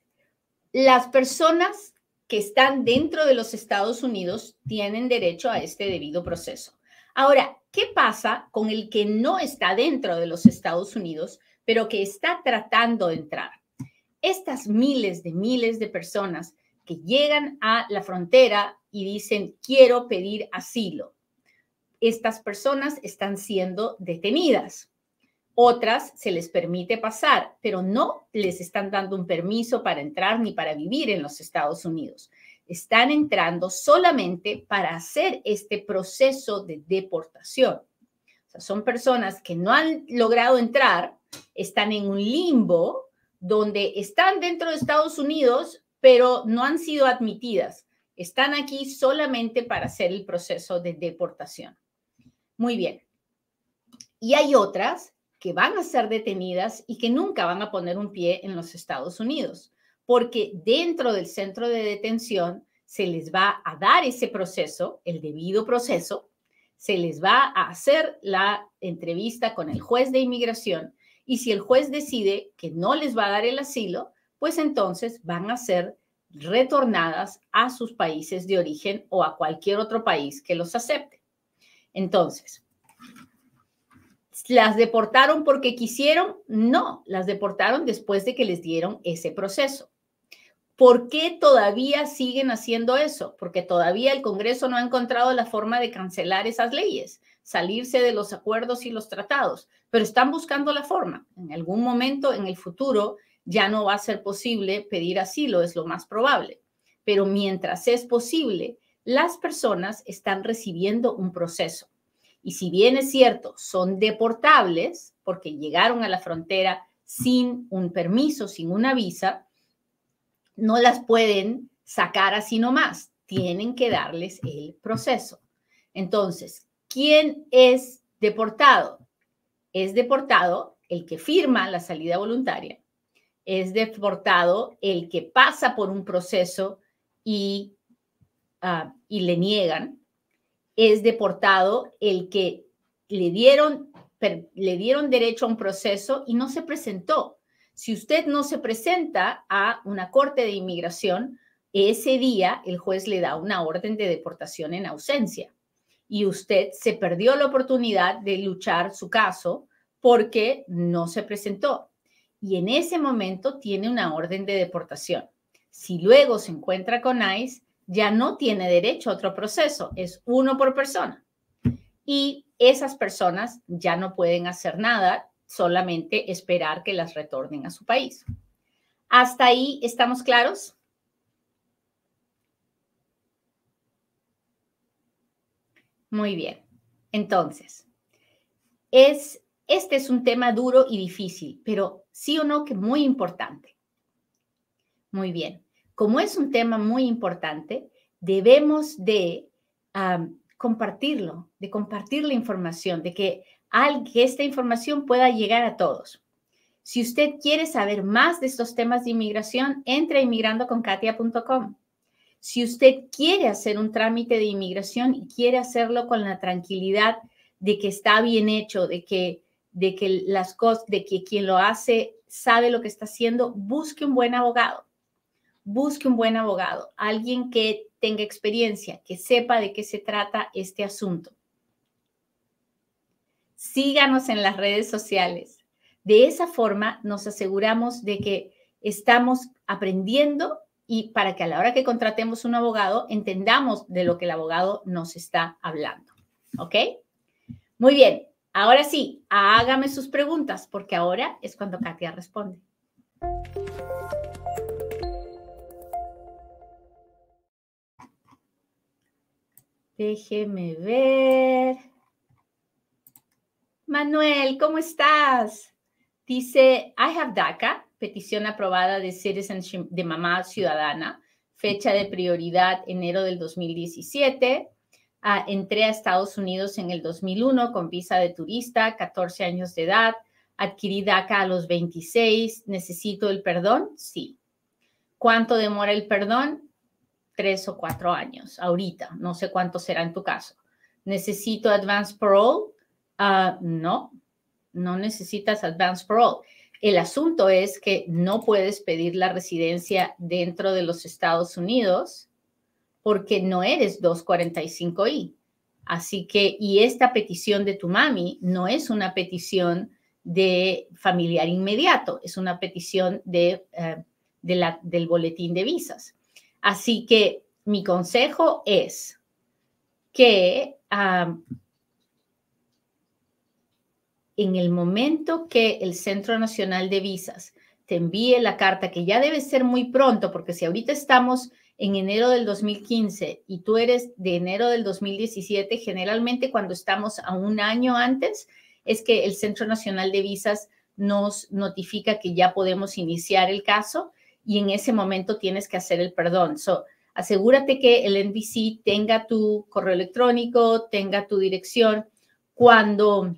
las 0.73 1.09
personas 1.09 1.95
que 2.29 2.39
están 2.39 2.85
dentro 2.85 3.27
de 3.27 3.35
los 3.35 3.55
Estados 3.55 4.03
Unidos 4.03 4.57
tienen 4.69 5.09
derecho 5.09 5.51
a 5.51 5.59
este 5.59 5.87
debido 5.87 6.23
proceso. 6.23 6.75
Ahora, 7.15 7.59
¿qué 7.73 7.89
pasa 7.93 8.49
con 8.53 8.71
el 8.71 8.89
que 8.89 9.05
no 9.05 9.39
está 9.41 9.75
dentro 9.75 10.17
de 10.17 10.29
los 10.29 10.47
Estados 10.47 10.95
Unidos, 10.95 11.41
pero 11.65 11.89
que 11.89 12.03
está 12.03 12.41
tratando 12.45 13.09
de 13.09 13.17
entrar? 13.17 13.51
Estas 14.23 14.69
miles 14.69 15.25
de 15.25 15.33
miles 15.33 15.79
de 15.81 15.89
personas 15.89 16.55
que 16.85 16.97
llegan 16.97 17.59
a 17.61 17.87
la 17.91 18.03
frontera 18.03 18.79
y 18.93 19.05
dicen, 19.05 19.57
quiero 19.63 20.07
pedir 20.07 20.49
asilo. 20.53 21.15
Estas 22.01 22.41
personas 22.41 22.99
están 23.03 23.37
siendo 23.39 23.97
detenidas. 23.99 24.90
Otras 25.63 26.15
se 26.17 26.31
les 26.31 26.49
permite 26.49 26.97
pasar, 26.97 27.59
pero 27.61 27.83
no 27.83 28.29
les 28.33 28.63
están 28.63 28.91
dando 28.91 29.15
un 29.15 29.27
permiso 29.27 29.83
para 29.83 30.01
entrar 30.01 30.41
ni 30.41 30.53
para 30.53 30.73
vivir 30.73 31.11
en 31.11 31.23
los 31.23 31.39
Estados 31.39 31.85
Unidos. 31.85 32.31
Están 32.67 33.11
entrando 33.11 33.69
solamente 33.69 34.65
para 34.67 34.97
hacer 34.97 35.43
este 35.45 35.81
proceso 35.81 36.65
de 36.65 36.83
deportación. 36.87 37.83
Son 38.57 38.83
personas 38.83 39.43
que 39.43 39.55
no 39.55 39.71
han 39.71 40.07
logrado 40.09 40.57
entrar, 40.57 41.19
están 41.55 41.93
en 41.93 42.09
un 42.09 42.17
limbo 42.17 43.11
donde 43.39 43.93
están 43.97 44.41
dentro 44.41 44.71
de 44.71 44.77
Estados 44.77 45.19
Unidos, 45.19 45.85
pero 46.01 46.45
no 46.47 46.65
han 46.65 46.79
sido 46.79 47.05
admitidas. 47.05 47.87
Están 48.17 48.55
aquí 48.55 48.89
solamente 48.89 49.63
para 49.63 49.85
hacer 49.85 50.11
el 50.11 50.25
proceso 50.25 50.81
de 50.81 50.95
deportación. 50.95 51.77
Muy 52.57 52.79
bien. 52.79 53.03
Y 54.21 54.33
hay 54.33 54.55
otras 54.55 55.13
que 55.41 55.55
van 55.55 55.77
a 55.79 55.83
ser 55.83 56.09
detenidas 56.09 56.85
y 56.87 56.99
que 56.99 57.11
nunca 57.11 57.47
van 57.47 57.63
a 57.63 57.71
poner 57.71 57.99
un 57.99 58.13
pie 58.13 58.41
en 58.45 58.55
los 58.55 58.75
Estados 58.75 59.19
Unidos, 59.19 59.73
porque 60.05 60.53
dentro 60.65 61.13
del 61.13 61.27
centro 61.27 61.69
de 61.69 61.83
detención 61.83 62.67
se 62.85 63.07
les 63.07 63.33
va 63.33 63.63
a 63.65 63.77
dar 63.77 64.05
ese 64.05 64.29
proceso, 64.29 65.01
el 65.05 65.21
debido 65.21 65.65
proceso, 65.65 66.29
se 66.77 66.99
les 66.99 67.23
va 67.23 67.53
a 67.55 67.69
hacer 67.69 68.19
la 68.23 68.69
entrevista 68.81 69.55
con 69.55 69.71
el 69.71 69.81
juez 69.81 70.13
de 70.13 70.19
inmigración 70.19 70.95
y 71.25 71.39
si 71.39 71.53
el 71.53 71.61
juez 71.61 71.91
decide 71.91 72.53
que 72.57 72.71
no 72.71 72.95
les 72.95 73.17
va 73.17 73.27
a 73.27 73.31
dar 73.31 73.45
el 73.45 73.59
asilo, 73.59 74.13
pues 74.39 74.59
entonces 74.59 75.21
van 75.23 75.51
a 75.51 75.57
ser 75.57 75.97
retornadas 76.31 77.41
a 77.53 77.71
sus 77.71 77.93
países 77.93 78.47
de 78.47 78.59
origen 78.59 79.07
o 79.09 79.25
a 79.25 79.37
cualquier 79.37 79.79
otro 79.79 80.05
país 80.05 80.43
que 80.43 80.55
los 80.55 80.75
acepte. 80.75 81.23
Entonces, 81.93 82.65
¿Las 84.49 84.77
deportaron 84.77 85.45
porque 85.45 85.75
quisieron? 85.75 86.37
No, 86.47 87.03
las 87.07 87.27
deportaron 87.27 87.85
después 87.85 88.25
de 88.25 88.35
que 88.35 88.45
les 88.45 88.63
dieron 88.63 89.01
ese 89.03 89.33
proceso. 89.33 89.91
¿Por 90.81 91.09
qué 91.09 91.37
todavía 91.39 92.07
siguen 92.07 92.51
haciendo 92.51 92.97
eso? 92.97 93.37
Porque 93.39 93.61
todavía 93.61 94.15
el 94.15 94.23
Congreso 94.23 94.67
no 94.67 94.79
ha 94.79 94.83
encontrado 94.83 95.33
la 95.35 95.45
forma 95.45 95.79
de 95.79 95.91
cancelar 95.91 96.47
esas 96.47 96.73
leyes, 96.73 97.21
salirse 97.43 98.01
de 98.01 98.13
los 98.13 98.33
acuerdos 98.33 98.87
y 98.87 98.91
los 98.91 99.11
tratados, 99.11 99.69
pero 99.91 100.05
están 100.05 100.31
buscando 100.31 100.73
la 100.73 100.85
forma. 100.85 101.27
En 101.37 101.53
algún 101.53 101.83
momento 101.83 102.33
en 102.33 102.47
el 102.47 102.57
futuro 102.57 103.19
ya 103.45 103.69
no 103.69 103.85
va 103.85 103.93
a 103.95 103.99
ser 103.99 104.23
posible 104.23 104.87
pedir 104.89 105.21
asilo, 105.21 105.61
es 105.61 105.77
lo 105.77 105.85
más 105.85 106.07
probable. 106.07 106.63
Pero 107.05 107.27
mientras 107.27 107.87
es 107.87 108.07
posible, 108.07 108.79
las 109.05 109.37
personas 109.37 110.03
están 110.07 110.45
recibiendo 110.45 111.15
un 111.15 111.31
proceso. 111.31 111.90
Y 112.43 112.53
si 112.53 112.71
bien 112.71 112.97
es 112.97 113.11
cierto, 113.11 113.55
son 113.57 113.99
deportables 113.99 115.15
porque 115.23 115.53
llegaron 115.53 116.03
a 116.03 116.09
la 116.09 116.19
frontera 116.19 116.87
sin 117.05 117.67
un 117.71 117.93
permiso, 117.93 118.49
sin 118.49 118.71
una 118.71 118.95
visa, 118.95 119.47
no 120.57 120.79
las 120.79 121.05
pueden 121.05 121.71
sacar 121.85 122.35
así 122.35 122.59
nomás. 122.59 123.13
Tienen 123.27 123.75
que 123.75 123.91
darles 123.91 124.41
el 124.43 124.77
proceso. 124.81 125.41
Entonces, 125.95 126.67
¿quién 126.89 127.47
es 127.51 128.03
deportado? 128.21 129.07
Es 129.73 129.95
deportado 129.95 130.79
el 130.89 131.05
que 131.05 131.19
firma 131.19 131.71
la 131.71 131.81
salida 131.81 132.19
voluntaria. 132.19 132.81
Es 133.45 133.73
deportado 133.73 134.79
el 134.81 135.09
que 135.09 135.23
pasa 135.23 135.75
por 135.75 135.91
un 135.91 136.05
proceso 136.05 136.81
y, 137.25 137.77
ah, 138.61 138.95
y 139.09 139.21
le 139.21 139.37
niegan 139.37 140.00
es 140.89 141.03
deportado 141.03 141.95
el 142.01 142.29
que 142.29 142.65
le 143.09 143.31
dieron 143.31 143.91
le 144.55 144.77
dieron 144.77 145.09
derecho 145.11 145.47
a 145.47 145.49
un 145.49 145.57
proceso 145.57 146.25
y 146.27 146.35
no 146.35 146.49
se 146.49 146.63
presentó. 146.63 147.39
Si 147.73 147.95
usted 147.95 148.27
no 148.27 148.43
se 148.43 148.59
presenta 148.59 149.45
a 149.49 149.81
una 149.85 150.11
corte 150.11 150.43
de 150.43 150.51
inmigración, 150.51 151.39
ese 151.73 152.19
día 152.19 152.61
el 152.67 152.77
juez 152.79 153.07
le 153.07 153.21
da 153.21 153.37
una 153.37 153.63
orden 153.63 153.97
de 153.97 154.09
deportación 154.09 154.75
en 154.75 154.87
ausencia 154.87 155.53
y 156.09 156.27
usted 156.27 156.71
se 156.73 156.95
perdió 156.95 157.37
la 157.37 157.47
oportunidad 157.47 158.19
de 158.19 158.39
luchar 158.39 158.95
su 158.95 159.09
caso 159.09 159.69
porque 160.01 160.65
no 160.67 161.09
se 161.09 161.23
presentó. 161.23 161.91
Y 162.41 162.57
en 162.57 162.69
ese 162.69 162.99
momento 162.99 163.59
tiene 163.59 163.89
una 163.89 164.15
orden 164.15 164.45
de 164.45 164.55
deportación. 164.55 165.29
Si 165.71 165.99
luego 165.99 166.39
se 166.39 166.53
encuentra 166.53 167.01
con 167.01 167.21
ICE, 167.23 167.63
ya 167.93 168.13
no 168.13 168.37
tiene 168.37 168.71
derecho 168.71 169.11
a 169.11 169.15
otro 169.15 169.35
proceso, 169.35 169.91
es 169.97 170.23
uno 170.25 170.57
por 170.57 170.75
persona. 170.75 171.25
Y 172.05 172.47
esas 172.57 172.95
personas 172.95 173.63
ya 173.67 173.97
no 173.97 174.15
pueden 174.15 174.47
hacer 174.47 174.79
nada, 174.79 175.29
solamente 175.45 176.31
esperar 176.31 176.85
que 176.85 176.93
las 176.93 177.15
retornen 177.15 177.67
a 177.67 177.71
su 177.71 177.85
país. 177.85 178.25
¿Hasta 179.09 179.47
ahí 179.47 179.81
estamos 179.83 180.23
claros? 180.23 180.77
Muy 186.11 186.37
bien. 186.37 186.65
Entonces, 187.11 187.89
es, 188.93 189.43
este 189.67 189.97
es 189.97 190.11
un 190.11 190.23
tema 190.23 190.53
duro 190.53 190.87
y 190.89 190.97
difícil, 190.97 191.61
pero 191.65 192.05
sí 192.13 192.39
o 192.39 192.45
no 192.45 192.65
que 192.65 192.75
muy 192.75 193.03
importante. 193.03 193.77
Muy 195.11 195.33
bien. 195.33 195.65
Como 196.01 196.19
es 196.19 196.39
un 196.39 196.51
tema 196.51 196.79
muy 196.79 197.05
importante, 197.05 197.91
debemos 198.21 199.05
de 199.05 199.51
compartirlo, 200.57 201.51
de 201.59 201.69
compartir 201.69 202.25
la 202.25 202.33
información, 202.33 203.03
de 203.03 203.13
que, 203.13 203.45
esta 204.15 204.43
información 204.43 205.05
pueda 205.05 205.29
llegar 205.29 205.63
a 205.63 205.77
todos. 205.77 206.23
Si 206.83 207.03
usted 207.03 207.33
quiere 207.43 207.67
saber 207.67 208.03
más 208.03 208.41
de 208.41 208.47
estos 208.47 208.75
temas 208.75 209.05
de 209.05 209.11
inmigración, 209.11 209.83
entre 209.85 210.21
a 210.21 210.23
inmigrandoconkatia.com. 210.23 211.75
Si 212.39 212.65
usted 212.65 213.05
quiere 213.15 213.49
hacer 213.49 213.79
un 213.79 213.93
trámite 213.93 214.37
de 214.37 214.45
inmigración 214.45 215.15
y 215.15 215.27
quiere 215.27 215.59
hacerlo 215.59 216.07
con 216.07 216.23
la 216.23 216.41
tranquilidad 216.41 217.19
de 217.59 217.79
que 217.79 217.89
está 217.89 218.23
bien 218.23 218.49
hecho, 218.49 218.87
de 218.87 219.05
que, 219.05 219.43
de 219.73 219.95
que 219.95 220.23
las 220.27 220.55
cosas, 220.55 220.87
de 220.87 221.05
que 221.05 221.25
quien 221.25 221.47
lo 221.47 221.59
hace 221.59 222.15
sabe 222.27 222.71
lo 222.71 222.81
que 222.81 222.89
está 222.89 223.05
haciendo, 223.05 223.53
busque 223.53 224.07
un 224.07 224.15
buen 224.15 224.35
abogado. 224.35 224.87
Busque 225.65 226.09
un 226.09 226.17
buen 226.17 226.37
abogado, 226.37 226.93
alguien 226.97 227.51
que 227.51 227.89
tenga 228.01 228.23
experiencia, 228.23 229.01
que 229.05 229.17
sepa 229.17 229.61
de 229.61 229.73
qué 229.73 229.85
se 229.85 229.99
trata 229.99 230.51
este 230.55 230.85
asunto. 230.85 231.33
Síganos 233.57 234.29
en 234.31 234.43
las 234.43 234.57
redes 234.57 234.89
sociales. 234.89 235.59
De 236.03 236.27
esa 236.27 236.47
forma 236.47 236.99
nos 237.03 237.27
aseguramos 237.27 238.03
de 238.05 238.19
que 238.19 238.53
estamos 238.81 239.49
aprendiendo 239.67 240.59
y 240.87 241.11
para 241.11 241.37
que 241.37 241.45
a 241.45 241.47
la 241.47 241.59
hora 241.59 241.75
que 241.75 241.85
contratemos 241.85 242.45
un 242.45 242.55
abogado 242.55 243.07
entendamos 243.11 243.87
de 243.87 244.05
lo 244.05 244.19
que 244.19 244.25
el 244.25 244.33
abogado 244.33 244.83
nos 244.87 245.15
está 245.15 245.59
hablando. 245.63 246.13
¿Ok? 246.59 246.75
Muy 247.79 247.95
bien. 247.95 248.27
Ahora 248.53 248.83
sí, 248.83 249.25
hágame 249.29 249.89
sus 249.89 250.09
preguntas 250.09 250.67
porque 250.69 250.97
ahora 250.97 251.39
es 251.43 251.55
cuando 251.55 251.79
Katia 251.79 252.11
responde. 252.11 252.59
Déjeme 260.01 260.77
ver. 260.77 261.77
Manuel, 263.85 264.57
¿cómo 264.57 264.79
estás? 264.79 265.75
Dice, 266.27 266.95
I 266.97 267.19
have 267.19 267.35
DACA 267.35 267.87
petición 267.99 268.47
aprobada 268.47 268.99
de 268.99 269.13
Citizenship 269.13 269.89
de 269.91 270.05
Mamá 270.05 270.43
Ciudadana, 270.43 271.21
fecha 271.55 271.93
de 271.93 272.07
prioridad 272.07 272.83
enero 272.87 273.23
del 273.23 273.39
2017. 273.39 274.71
Ah, 275.21 275.45
entré 275.47 275.85
a 275.85 275.91
Estados 275.91 276.39
Unidos 276.39 276.79
en 276.79 276.91
el 276.91 277.03
2001 277.03 277.71
con 277.71 277.91
visa 277.91 278.17
de 278.17 278.31
turista, 278.31 278.97
14 278.97 279.45
años 279.45 279.75
de 279.75 279.83
edad. 279.83 280.15
Adquirí 280.57 281.03
DACA 281.03 281.43
a 281.43 281.47
los 281.47 281.69
26. 281.69 282.69
¿Necesito 282.69 283.29
el 283.29 283.43
perdón? 283.43 283.91
Sí. 283.99 284.39
¿Cuánto 285.19 285.57
demora 285.57 285.93
el 285.93 286.07
perdón? 286.07 286.70
Tres 287.37 287.69
o 287.69 287.77
cuatro 287.77 288.13
años, 288.13 288.59
ahorita. 288.59 289.17
No 289.19 289.35
sé 289.35 289.51
cuánto 289.51 289.79
será 289.79 290.03
en 290.03 290.13
tu 290.13 290.23
caso. 290.23 290.55
¿Necesito 291.05 291.71
advance 291.71 292.15
parole? 292.15 292.73
Ah, 293.19 293.59
no, 293.61 294.13
no 294.73 294.97
necesitas 294.97 295.65
advance 295.65 296.05
parole. 296.07 296.47
El 296.81 296.97
asunto 296.97 297.49
es 297.49 297.79
que 297.79 298.07
no 298.09 298.43
puedes 298.43 298.81
pedir 298.81 299.15
la 299.15 299.33
residencia 299.33 300.15
dentro 300.19 300.73
de 300.73 300.83
los 300.83 301.05
Estados 301.05 301.57
Unidos 301.57 302.29
porque 303.03 303.43
no 303.43 303.63
eres 303.63 304.01
245I. 304.01 305.35
Así 305.85 306.27
que, 306.27 306.57
y 306.59 306.81
esta 306.81 307.13
petición 307.13 307.65
de 307.65 307.75
tu 307.75 307.89
mami 307.89 308.39
no 308.41 308.69
es 308.69 308.91
una 308.91 309.13
petición 309.13 309.91
de 310.23 310.89
familiar 310.95 311.49
inmediato, 311.49 312.21
es 312.23 312.37
una 312.37 312.61
petición 312.61 313.23
de, 313.25 313.67
eh, 313.73 314.05
del 314.43 315.09
boletín 315.09 315.55
de 315.55 315.65
visas. 315.65 316.15
Así 316.61 317.07
que 317.07 317.45
mi 317.65 317.85
consejo 317.85 318.63
es 318.67 319.21
que 320.13 320.77
ah, 320.91 321.37
en 324.37 324.57
el 324.57 324.71
momento 324.71 325.49
que 325.49 325.79
el 325.83 325.95
Centro 325.95 326.39
Nacional 326.39 326.91
de 326.91 327.01
Visas 327.01 327.55
te 327.87 327.97
envíe 327.97 328.39
la 328.41 328.57
carta, 328.57 328.91
que 328.91 329.05
ya 329.05 329.21
debe 329.21 329.41
ser 329.41 329.65
muy 329.65 329.91
pronto, 329.91 330.31
porque 330.31 330.53
si 330.53 330.65
ahorita 330.65 330.93
estamos 330.93 331.51
en 331.77 331.97
enero 331.97 332.29
del 332.29 332.45
2015 332.45 333.43
y 333.47 333.59
tú 333.61 333.79
eres 333.79 334.11
de 334.17 334.37
enero 334.37 334.69
del 334.69 334.85
2017, 334.85 335.79
generalmente 335.79 336.51
cuando 336.51 336.73
estamos 336.73 337.19
a 337.19 337.35
un 337.35 337.59
año 337.59 337.97
antes, 337.97 338.49
es 338.85 339.03
que 339.03 339.25
el 339.25 339.35
Centro 339.35 339.67
Nacional 339.67 340.13
de 340.13 340.23
Visas 340.23 340.69
nos 340.97 341.51
notifica 341.51 342.19
que 342.19 342.35
ya 342.35 342.55
podemos 342.55 342.99
iniciar 342.99 343.51
el 343.51 343.63
caso 343.63 344.13
y 344.45 344.59
en 344.59 344.71
ese 344.71 344.93
momento 344.93 345.39
tienes 345.39 345.69
que 345.69 345.77
hacer 345.77 346.01
el 346.01 346.13
perdón. 346.13 346.59
So, 346.59 346.85
asegúrate 347.15 347.79
que 347.79 348.05
el 348.07 348.29
NBC 348.29 348.83
tenga 348.85 349.27
tu 349.27 349.67
correo 349.69 349.95
electrónico, 349.95 350.89
tenga 350.91 351.27
tu 351.27 351.39
dirección. 351.39 352.07
Cuando 352.55 353.35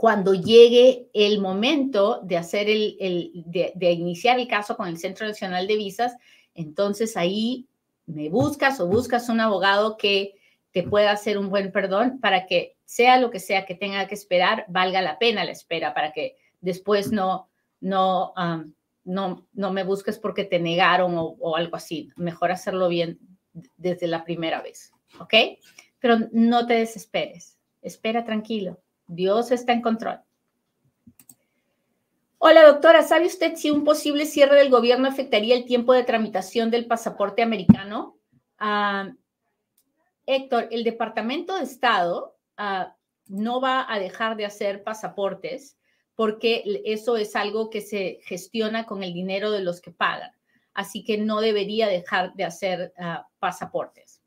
cuando 0.00 0.32
llegue 0.32 1.10
el 1.12 1.42
momento 1.42 2.20
de 2.22 2.38
hacer 2.38 2.70
el, 2.70 2.96
de, 3.44 3.92
iniciar 3.92 4.40
el 4.40 4.48
caso 4.48 4.74
con 4.74 4.88
el 4.88 4.96
Centro 4.96 5.26
Nacional 5.26 5.66
de 5.66 5.76
Visas, 5.76 6.16
entonces 6.54 7.18
ahí 7.18 7.66
me 8.06 8.30
buscas 8.30 8.80
o 8.80 8.86
buscas 8.86 9.28
un 9.28 9.40
abogado 9.40 9.98
que 9.98 10.36
te 10.72 10.84
pueda 10.84 11.10
hacer 11.10 11.36
un 11.36 11.50
buen 11.50 11.70
perdón 11.70 12.18
para 12.18 12.46
que 12.46 12.78
sea 12.86 13.18
lo 13.18 13.30
que 13.30 13.40
sea 13.40 13.66
que 13.66 13.74
tenga 13.74 14.08
que 14.08 14.14
esperar, 14.14 14.64
valga 14.68 15.02
la 15.02 15.18
pena 15.18 15.44
la 15.44 15.50
espera, 15.50 15.92
para 15.92 16.12
que 16.12 16.38
después 16.62 17.12
no, 17.12 17.50
no, 17.80 18.32
no, 19.10 19.44
no 19.52 19.72
me 19.72 19.82
busques 19.82 20.20
porque 20.20 20.44
te 20.44 20.60
negaron 20.60 21.14
o, 21.16 21.56
algo 21.56 21.76
así. 21.76 22.10
Mejor 22.14 22.52
hacerlo 22.52 22.88
bien 22.88 23.18
desde 23.76 24.06
la 24.06 24.22
primera 24.22 24.62
vez, 24.62 24.92
¿ok? 25.18 25.34
Pero 25.98 26.18
no 26.30 26.66
te 26.68 26.74
desesperes, 26.74 27.58
espera 27.82 28.24
tranquilo. 28.24 28.80
Dios 29.08 29.50
está 29.50 29.72
en 29.72 29.82
control. 29.82 30.20
Hola, 32.38 32.64
doctora. 32.64 33.02
¿Sabe 33.02 33.26
usted 33.26 33.56
si 33.56 33.70
un 33.70 33.82
posible 33.82 34.26
cierre 34.26 34.54
del 34.56 34.70
gobierno 34.70 35.08
afectaría 35.08 35.56
el 35.56 35.64
tiempo 35.64 35.92
de 35.92 36.04
tramitación 36.04 36.70
del 36.70 36.86
pasaporte 36.86 37.42
americano? 37.42 38.16
Ah, 38.58 39.10
Héctor, 40.24 40.68
el 40.70 40.84
Departamento 40.84 41.56
de 41.56 41.64
Estado 41.64 42.38
ah, 42.56 42.94
no 43.26 43.60
va 43.60 43.92
a 43.92 43.98
dejar 43.98 44.36
de 44.36 44.46
hacer 44.46 44.84
pasaportes 44.84 45.79
porque 46.20 46.82
eso 46.84 47.16
es 47.16 47.34
algo 47.34 47.70
que 47.70 47.80
se 47.80 48.18
gestiona 48.24 48.84
con 48.84 49.02
el 49.02 49.14
dinero 49.14 49.50
de 49.52 49.62
los 49.62 49.80
que 49.80 49.90
pagan. 49.90 50.30
Así 50.74 51.02
que 51.02 51.16
no 51.16 51.40
debería 51.40 51.88
dejar 51.88 52.34
de 52.34 52.44
hacer 52.44 52.92
ah, 52.98 53.26
pasaportes. 53.38 54.20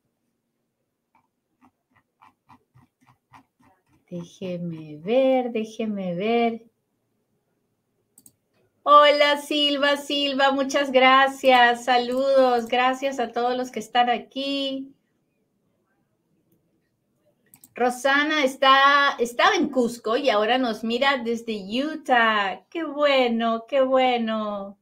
Déjeme 4.09 4.97
ver, 4.97 5.51
déjeme 5.51 6.15
ver. 6.15 6.65
Hola 8.81 9.37
Silva, 9.37 9.95
Silva, 9.97 10.51
muchas 10.51 10.91
gracias. 10.91 11.85
Saludos, 11.85 12.65
gracias 12.65 13.19
a 13.19 13.31
todos 13.31 13.55
los 13.55 13.69
que 13.69 13.81
están 13.81 14.09
aquí. 14.09 14.95
Rosana 17.75 18.43
está, 18.43 19.15
estaba 19.17 19.55
en 19.55 19.69
Cusco 19.69 20.15
y 20.15 20.29
ahora 20.29 20.57
nos 20.57 20.83
mira 20.83 21.17
desde 21.17 21.59
Utah. 21.83 22.65
Qué 22.69 22.83
bueno, 22.83 23.65
qué 23.67 23.81
bueno. 23.81 24.77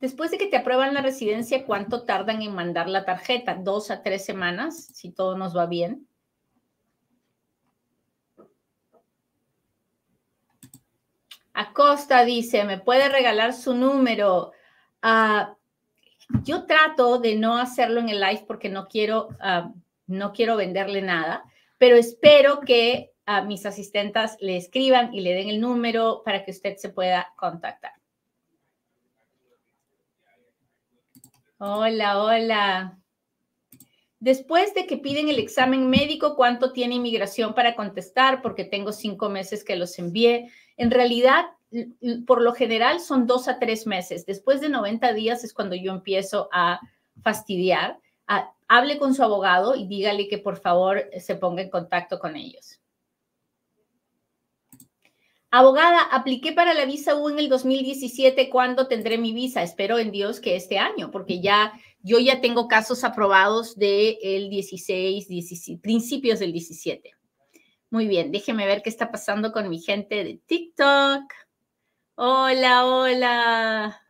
Después 0.00 0.30
de 0.32 0.38
que 0.38 0.48
te 0.48 0.56
aprueban 0.56 0.94
la 0.94 1.00
residencia, 1.00 1.64
¿cuánto 1.64 2.04
tardan 2.04 2.42
en 2.42 2.54
mandar 2.54 2.88
la 2.88 3.04
tarjeta? 3.04 3.54
Dos 3.54 3.90
a 3.90 4.02
tres 4.02 4.24
semanas, 4.24 4.88
si 4.92 5.12
todo 5.12 5.38
nos 5.38 5.56
va 5.56 5.66
bien. 5.66 6.06
Acosta 11.54 12.24
dice, 12.24 12.64
¿me 12.64 12.78
puede 12.78 13.08
regalar 13.08 13.54
su 13.54 13.74
número? 13.74 14.52
Uh, 15.02 15.54
yo 16.44 16.66
trato 16.66 17.18
de 17.18 17.36
no 17.36 17.58
hacerlo 17.58 18.00
en 18.00 18.08
el 18.08 18.20
live 18.20 18.44
porque 18.46 18.68
no 18.68 18.88
quiero, 18.88 19.28
ah, 19.40 19.72
no 20.06 20.32
quiero 20.32 20.56
venderle 20.56 21.02
nada, 21.02 21.44
pero 21.78 21.96
espero 21.96 22.60
que 22.60 23.12
a 23.26 23.42
mis 23.42 23.66
asistentas 23.66 24.36
le 24.40 24.56
escriban 24.56 25.14
y 25.14 25.20
le 25.20 25.34
den 25.34 25.48
el 25.48 25.60
número 25.60 26.22
para 26.24 26.44
que 26.44 26.50
usted 26.50 26.76
se 26.76 26.88
pueda 26.88 27.32
contactar. 27.36 27.92
Hola, 31.58 32.22
hola. 32.22 32.98
Después 34.18 34.74
de 34.74 34.86
que 34.86 34.98
piden 34.98 35.28
el 35.28 35.38
examen 35.38 35.88
médico, 35.90 36.36
¿cuánto 36.36 36.72
tiene 36.72 36.96
inmigración 36.96 37.54
para 37.54 37.74
contestar? 37.74 38.42
Porque 38.42 38.64
tengo 38.64 38.92
cinco 38.92 39.28
meses 39.28 39.64
que 39.64 39.76
los 39.76 39.98
envié. 39.98 40.48
En 40.76 40.90
realidad, 40.90 41.46
por 42.26 42.42
lo 42.42 42.52
general 42.52 43.00
son 43.00 43.26
dos 43.26 43.48
a 43.48 43.58
tres 43.58 43.86
meses. 43.86 44.26
Después 44.26 44.60
de 44.60 44.68
90 44.68 45.12
días 45.12 45.44
es 45.44 45.54
cuando 45.54 45.74
yo 45.74 45.92
empiezo 45.92 46.48
a 46.52 46.80
fastidiar. 47.22 47.98
hable 48.68 48.98
con 48.98 49.14
su 49.14 49.22
abogado 49.22 49.74
y 49.74 49.86
dígale 49.86 50.28
que 50.28 50.38
por 50.38 50.56
favor 50.58 51.10
se 51.18 51.36
ponga 51.36 51.62
en 51.62 51.70
contacto 51.70 52.18
con 52.18 52.36
ellos. 52.36 52.80
Abogada, 55.54 56.00
apliqué 56.04 56.52
para 56.52 56.72
la 56.72 56.86
visa 56.86 57.14
U 57.14 57.28
en 57.28 57.38
el 57.38 57.50
2017. 57.50 58.48
¿Cuándo 58.48 58.88
tendré 58.88 59.18
mi 59.18 59.34
visa? 59.34 59.62
Espero 59.62 59.98
en 59.98 60.10
Dios 60.10 60.40
que 60.40 60.56
este 60.56 60.78
año, 60.78 61.10
porque 61.10 61.42
ya 61.42 61.74
yo 62.00 62.18
ya 62.18 62.40
tengo 62.40 62.68
casos 62.68 63.04
aprobados 63.04 63.76
del 63.76 64.16
el 64.22 64.48
16, 64.48 65.28
17, 65.28 65.82
principios 65.82 66.38
del 66.38 66.52
17. 66.52 67.12
Muy 67.92 68.08
bien, 68.08 68.32
déjeme 68.32 68.64
ver 68.64 68.82
qué 68.82 68.88
está 68.88 69.10
pasando 69.10 69.52
con 69.52 69.68
mi 69.68 69.78
gente 69.78 70.24
de 70.24 70.40
TikTok. 70.46 71.30
Hola, 72.14 72.86
hola. 72.86 74.00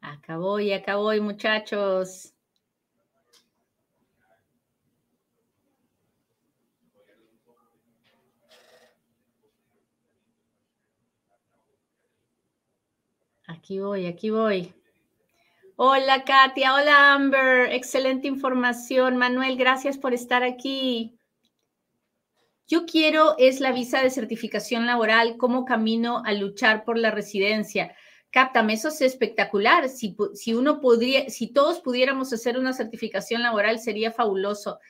Acá 0.00 0.38
voy, 0.38 0.72
acá 0.72 0.96
voy, 0.96 1.20
muchachos. 1.20 2.34
Aquí 13.46 13.78
voy, 13.78 14.06
aquí 14.06 14.30
voy. 14.30 14.79
Hola 15.82 16.24
Katia, 16.24 16.74
hola 16.74 17.14
Amber, 17.14 17.72
excelente 17.72 18.28
información. 18.28 19.16
Manuel, 19.16 19.56
gracias 19.56 19.96
por 19.96 20.12
estar 20.12 20.42
aquí. 20.42 21.18
Yo 22.68 22.84
quiero 22.84 23.34
es 23.38 23.60
la 23.60 23.72
visa 23.72 24.02
de 24.02 24.10
certificación 24.10 24.84
laboral 24.84 25.38
como 25.38 25.64
camino 25.64 26.22
a 26.26 26.34
luchar 26.34 26.84
por 26.84 26.98
la 26.98 27.10
residencia. 27.10 27.96
Captame, 28.28 28.74
eso 28.74 28.88
es 28.88 29.00
espectacular. 29.00 29.88
Si, 29.88 30.14
si 30.34 30.52
uno 30.52 30.82
podría, 30.82 31.30
si 31.30 31.46
todos 31.46 31.80
pudiéramos 31.80 32.30
hacer 32.34 32.58
una 32.58 32.74
certificación 32.74 33.42
laboral, 33.42 33.78
sería 33.78 34.12
fabuloso. 34.12 34.80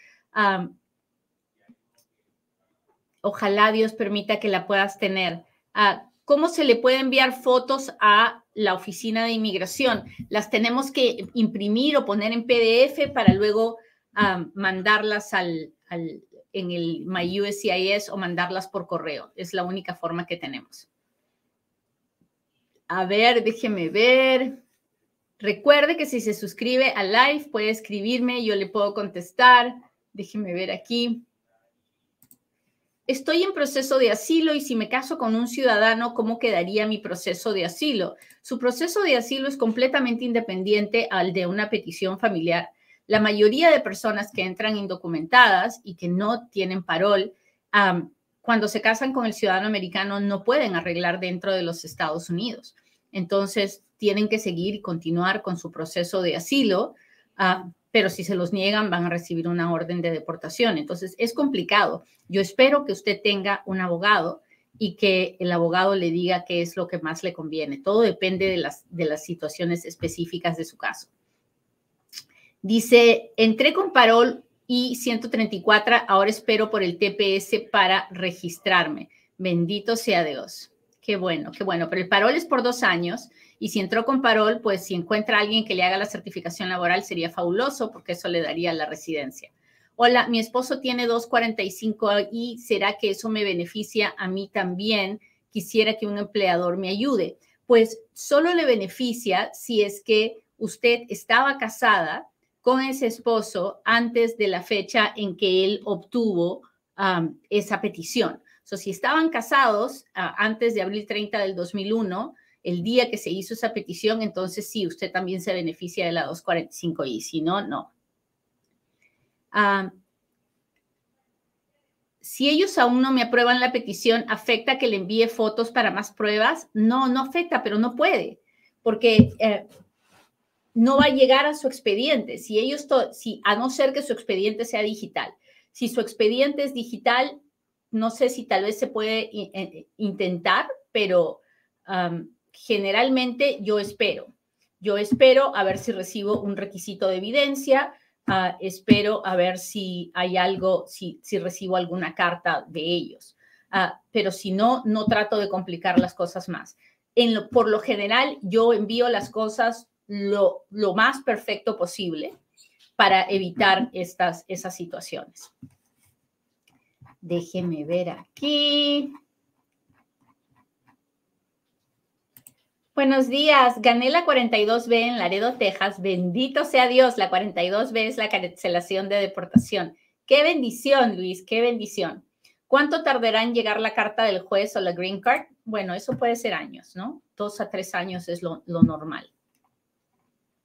ojalá 3.21 3.71
Dios 3.71 3.93
permita 3.93 4.41
que 4.41 4.49
la 4.49 4.67
puedas 4.67 4.99
tener. 4.99 5.45
Ah, 5.73 6.11
¿Cómo 6.25 6.49
se 6.49 6.65
le 6.65 6.75
puede 6.75 6.99
enviar 6.99 7.41
fotos 7.41 7.95
a 8.01 8.40
la 8.55 8.75
oficina 8.75 9.25
de 9.25 9.33
inmigración? 9.33 10.05
Las 10.29 10.51
tenemos 10.51 10.91
que 10.91 11.27
imprimir 11.35 11.97
o 11.97 12.05
poner 12.05 12.33
en 12.33 12.47
PDF 12.47 13.11
para 13.13 13.33
luego 13.35 13.79
mandarlas 14.55 15.33
al, 15.35 15.73
en 16.53 16.71
el 16.71 17.05
MyUSCIS 17.07 18.09
o 18.11 18.17
mandarlas 18.17 18.69
por 18.69 18.87
correo. 18.87 19.33
Es 19.37 19.55
la 19.55 19.65
única 19.65 19.95
forma 19.95 20.27
que 20.27 20.37
tenemos. 20.37 20.89
A 22.89 23.05
ver, 23.07 23.45
déjeme 23.45 23.89
ver. 23.89 24.63
Recuerde 25.39 25.97
que 25.97 26.07
si 26.07 26.21
se 26.21 26.35
suscribe 26.35 26.91
al 26.91 27.13
live 27.13 27.49
puede 27.51 27.71
escribirme, 27.71 28.45
yo 28.45 28.57
le 28.57 28.67
puedo 28.67 28.95
contestar. 28.95 29.75
Déjeme 30.13 30.53
ver 30.53 30.71
aquí 30.71 31.25
estoy 33.07 33.43
en 33.43 33.53
proceso 33.53 33.99
de 33.99 34.11
asilo 34.11 34.55
y 34.55 34.61
si 34.61 34.77
me 34.77 34.89
caso 34.89 35.19
con 35.19 35.35
un 35.35 35.49
ciudadano, 35.49 36.15
¿cómo 36.15 36.39
quedaría 36.39 36.87
mi 36.87 36.99
proceso 36.99 37.53
de 37.53 37.65
asilo? 37.65 38.17
Su 38.43 38.59
proceso 38.59 39.03
de 39.03 39.17
asilo 39.17 39.49
es 39.49 39.57
completamente 39.57 40.25
independiente 40.25 41.09
al 41.11 41.33
de 41.33 41.47
una 41.47 41.71
petición 41.71 42.19
familiar. 42.19 42.71
La 43.07 43.21
mayoría 43.21 43.71
de 43.71 43.81
personas 43.81 44.31
que 44.33 44.43
entran 44.43 44.77
indocumentadas 44.77 45.81
y 45.83 45.97
que 45.97 46.09
no 46.09 46.49
tienen 46.49 46.85
parol, 46.85 47.33
cuando 48.41 48.69
se 48.69 48.81
casan 48.81 49.13
con 49.13 49.27
el 49.27 49.35
ciudadano 49.35 49.67
americano, 49.67 50.21
no 50.21 50.45
pueden 50.45 50.77
arreglar 50.77 51.19
dentro 51.19 51.53
de 51.53 51.63
los 51.63 51.85
Estados 51.85 52.31
Unidos. 52.31 52.77
Entonces, 53.13 53.83
tienen 53.97 54.29
que 54.29 54.39
seguir 54.39 54.77
y 54.77 54.81
continuar 54.81 55.43
con 55.43 55.59
su 55.59 55.73
proceso 55.73 56.23
de 56.23 56.37
asilo. 56.37 56.95
Ah, 57.37 57.69
pero 57.91 58.11
si 58.11 58.25
se 58.25 58.35
los 58.35 58.53
niegan 58.53 58.91
van 58.91 59.05
a 59.05 59.11
recibir 59.11 59.49
una 59.49 59.73
orden 59.73 60.01
de 60.01 60.11
deportación. 60.11 60.79
Entonces, 60.79 61.15
es 61.19 61.35
complicado. 61.35 62.05
Yo 62.29 62.41
espero 62.41 62.85
que 62.85 62.93
usted 62.93 63.21
tenga 63.23 63.63
un 63.67 63.81
abogado 63.81 64.43
y 64.79 64.95
que 64.95 65.37
el 65.41 65.53
abogado 65.53 65.95
le 65.95 66.11
diga 66.11 66.45
qué 66.47 66.63
es 66.63 66.77
lo 66.77 66.87
que 66.87 66.99
más 66.99 67.23
le 67.23 67.33
conviene. 67.33 67.79
Todo 67.79 68.01
depende 68.01 68.47
de 68.47 68.57
las, 68.57 68.85
de 68.89 69.05
las 69.05 69.25
situaciones 69.25 69.85
específicas 69.85 70.57
de 70.57 70.65
su 70.65 70.77
caso. 70.77 71.09
Dice, 72.63 73.33
entré 73.37 73.73
con 73.73 73.93
parol 73.93 74.45
y 74.67 74.95
134, 74.97 75.97
ahora 76.07 76.31
espero 76.31 76.71
por 76.71 76.83
el 76.83 76.99
TPS 76.99 77.69
para 77.73 78.07
registrarme. 78.11 79.09
Bendito 79.37 79.97
sea 79.97 80.23
Dios. 80.23 80.71
Qué 81.01 81.17
bueno, 81.17 81.51
qué 81.51 81.65
bueno. 81.65 81.89
Pero 81.91 82.03
el 82.03 82.09
parol 82.09 82.35
es 82.35 82.45
por 82.45 82.63
dos 82.63 82.83
años 82.83 83.29
y 83.63 83.69
si 83.69 83.79
entró 83.79 84.07
con 84.07 84.23
parol, 84.23 84.61
pues 84.63 84.87
si 84.87 84.95
encuentra 84.95 85.37
a 85.37 85.43
alguien 85.43 85.67
que 85.67 85.75
le 85.75 85.83
haga 85.83 85.99
la 85.99 86.07
certificación 86.07 86.71
laboral 86.71 87.05
sería 87.05 87.29
fabuloso 87.29 87.93
porque 87.93 88.13
eso 88.13 88.27
le 88.27 88.41
daría 88.41 88.73
la 88.73 88.87
residencia. 88.87 89.53
Hola, 89.97 90.29
mi 90.29 90.41
esposo 90.41 90.81
tiene 90.81 91.07
245 91.07 92.11
y 92.33 92.57
será 92.59 92.97
que 92.97 93.11
eso 93.11 93.29
me 93.29 93.45
beneficia 93.45 94.15
a 94.17 94.29
mí 94.29 94.51
también. 94.51 95.21
Quisiera 95.51 95.99
que 95.99 96.07
un 96.07 96.17
empleador 96.17 96.79
me 96.79 96.89
ayude. 96.89 97.37
Pues 97.67 98.01
solo 98.15 98.55
le 98.55 98.65
beneficia 98.65 99.53
si 99.53 99.83
es 99.83 100.03
que 100.03 100.43
usted 100.57 101.03
estaba 101.11 101.59
casada 101.59 102.29
con 102.63 102.81
ese 102.81 103.09
esposo 103.09 103.83
antes 103.85 104.39
de 104.39 104.49
la 104.49 104.63
fecha 104.63 105.13
en 105.15 105.37
que 105.37 105.67
él 105.67 105.83
obtuvo 105.85 106.63
esa 107.51 107.83
petición. 107.83 108.43
So, 108.65 108.77
si 108.77 108.91
estaban 108.91 109.31
casados 109.31 110.05
ah, 110.15 110.35
antes 110.39 110.75
de 110.75 110.83
abril 110.83 111.07
30 111.07 111.39
del 111.39 111.57
2001, 111.57 112.35
el 112.63 112.83
día 112.83 113.11
que 113.11 113.19
se 113.19 113.31
hizo 113.31 113.55
esa 113.55 113.73
petición, 113.73 114.23
entonces 114.23 114.71
sí, 114.71 114.87
usted 114.87 115.11
también 115.11 115.41
se 115.41 115.53
beneficia 115.53 116.07
de 116.07 116.13
la 116.13 116.27
245 116.27 117.05
y 117.05 117.21
si 117.21 117.41
no, 117.41 117.67
no. 117.67 117.93
Ah, 119.51 119.93
si 122.21 122.49
ellos 122.49 122.77
aún 122.79 123.01
no 123.01 123.13
me 123.13 123.23
aprueban 123.23 123.61
la 123.61 123.73
petición, 123.73 124.25
¿afecta 124.29 124.79
que 124.79 124.89
le 124.89 124.97
envíe 124.97 125.27
fotos 125.27 125.71
para 125.71 125.91
más 125.91 126.13
pruebas? 126.13 126.69
No, 126.75 127.09
no 127.09 127.23
afecta, 127.23 127.63
pero 127.63 127.79
no 127.79 127.97
puede, 127.97 128.41
porque 128.83 129.33
eh, 129.39 129.67
no 130.75 130.99
va 130.99 131.07
a 131.07 131.15
llegar 131.15 131.47
a 131.47 131.55
su 131.55 131.67
expediente. 131.67 132.39
Si 132.39 132.59
ellos, 132.59 132.87
si, 133.13 133.41
a 133.45 133.57
no 133.57 133.71
ser 133.71 133.93
que 133.93 134.03
su 134.03 134.13
expediente 134.13 134.65
sea 134.65 134.83
digital. 134.83 135.33
Si 135.73 135.89
su 135.89 136.01
expediente 136.01 136.63
es 136.63 136.75
digital, 136.75 137.41
no 137.91 138.11
sé 138.11 138.29
si 138.29 138.45
tal 138.45 138.65
vez 138.65 138.79
se 138.79 138.87
puede 138.87 139.31
eh, 139.33 139.89
intentar, 139.97 140.69
pero 140.93 141.41
generalmente 142.53 143.59
yo 143.63 143.79
espero. 143.79 144.33
Yo 144.79 144.97
espero 144.97 145.55
a 145.55 145.65
ver 145.65 145.79
si 145.79 145.93
recibo 145.93 146.41
un 146.41 146.57
requisito 146.57 147.09
de 147.09 147.17
evidencia, 147.17 147.93
ah, 148.27 148.57
espero 148.61 149.25
a 149.27 149.37
ver 149.37 149.59
si 149.59 150.11
hay 150.15 150.37
algo, 150.37 150.87
si, 150.87 151.21
si 151.23 151.39
recibo 151.39 151.77
alguna 151.77 152.15
carta 152.15 152.65
de 152.69 152.81
ellos. 152.81 153.37
Ah, 153.71 154.01
pero 154.11 154.33
si 154.33 154.53
no, 154.53 154.83
no 154.87 155.05
trato 155.07 155.37
de 155.39 155.49
complicar 155.49 155.99
las 155.99 156.15
cosas 156.15 156.49
más. 156.49 156.77
En 157.15 157.49
por 157.51 157.69
lo 157.69 157.81
general, 157.81 158.39
yo 158.43 158.73
envío 158.73 159.09
las 159.09 159.31
cosas 159.31 159.89
lo, 160.07 160.65
lo 160.71 160.95
más 160.95 161.23
perfecto 161.23 161.77
posible 161.77 162.35
para 162.97 163.23
evitar 163.29 163.91
estas, 163.93 164.45
esas 164.49 164.77
situaciones. 164.77 165.53
Déjeme 167.21 167.85
ver 167.85 168.11
aquí. 168.11 169.13
Buenos 173.01 173.29
días. 173.29 173.81
Gané 173.81 174.11
la 174.11 174.27
42B 174.27 174.93
en 174.93 175.17
Laredo, 175.19 175.55
Texas. 175.55 176.03
Bendito 176.03 176.67
sea 176.67 176.87
Dios. 176.87 177.17
La 177.17 177.31
42B 177.31 177.97
es 177.97 178.19
la 178.19 178.29
cancelación 178.29 179.09
de 179.09 179.17
deportación. 179.17 179.97
Qué 180.27 180.43
bendición, 180.43 181.17
Luis. 181.17 181.43
Qué 181.47 181.63
bendición. 181.63 182.27
¿Cuánto 182.67 183.03
tardará 183.03 183.43
en 183.43 183.55
llegar 183.55 183.81
la 183.81 183.95
carta 183.95 184.25
del 184.25 184.41
juez 184.41 184.77
o 184.77 184.81
la 184.81 184.93
green 184.93 185.23
card? 185.23 185.47
Bueno, 185.65 185.95
eso 185.95 186.19
puede 186.19 186.37
ser 186.37 186.53
años, 186.53 186.95
¿no? 186.95 187.23
Dos 187.39 187.63
a 187.63 187.71
tres 187.71 187.95
años 187.95 188.29
es 188.29 188.43
lo, 188.43 188.63
normal. 188.67 189.33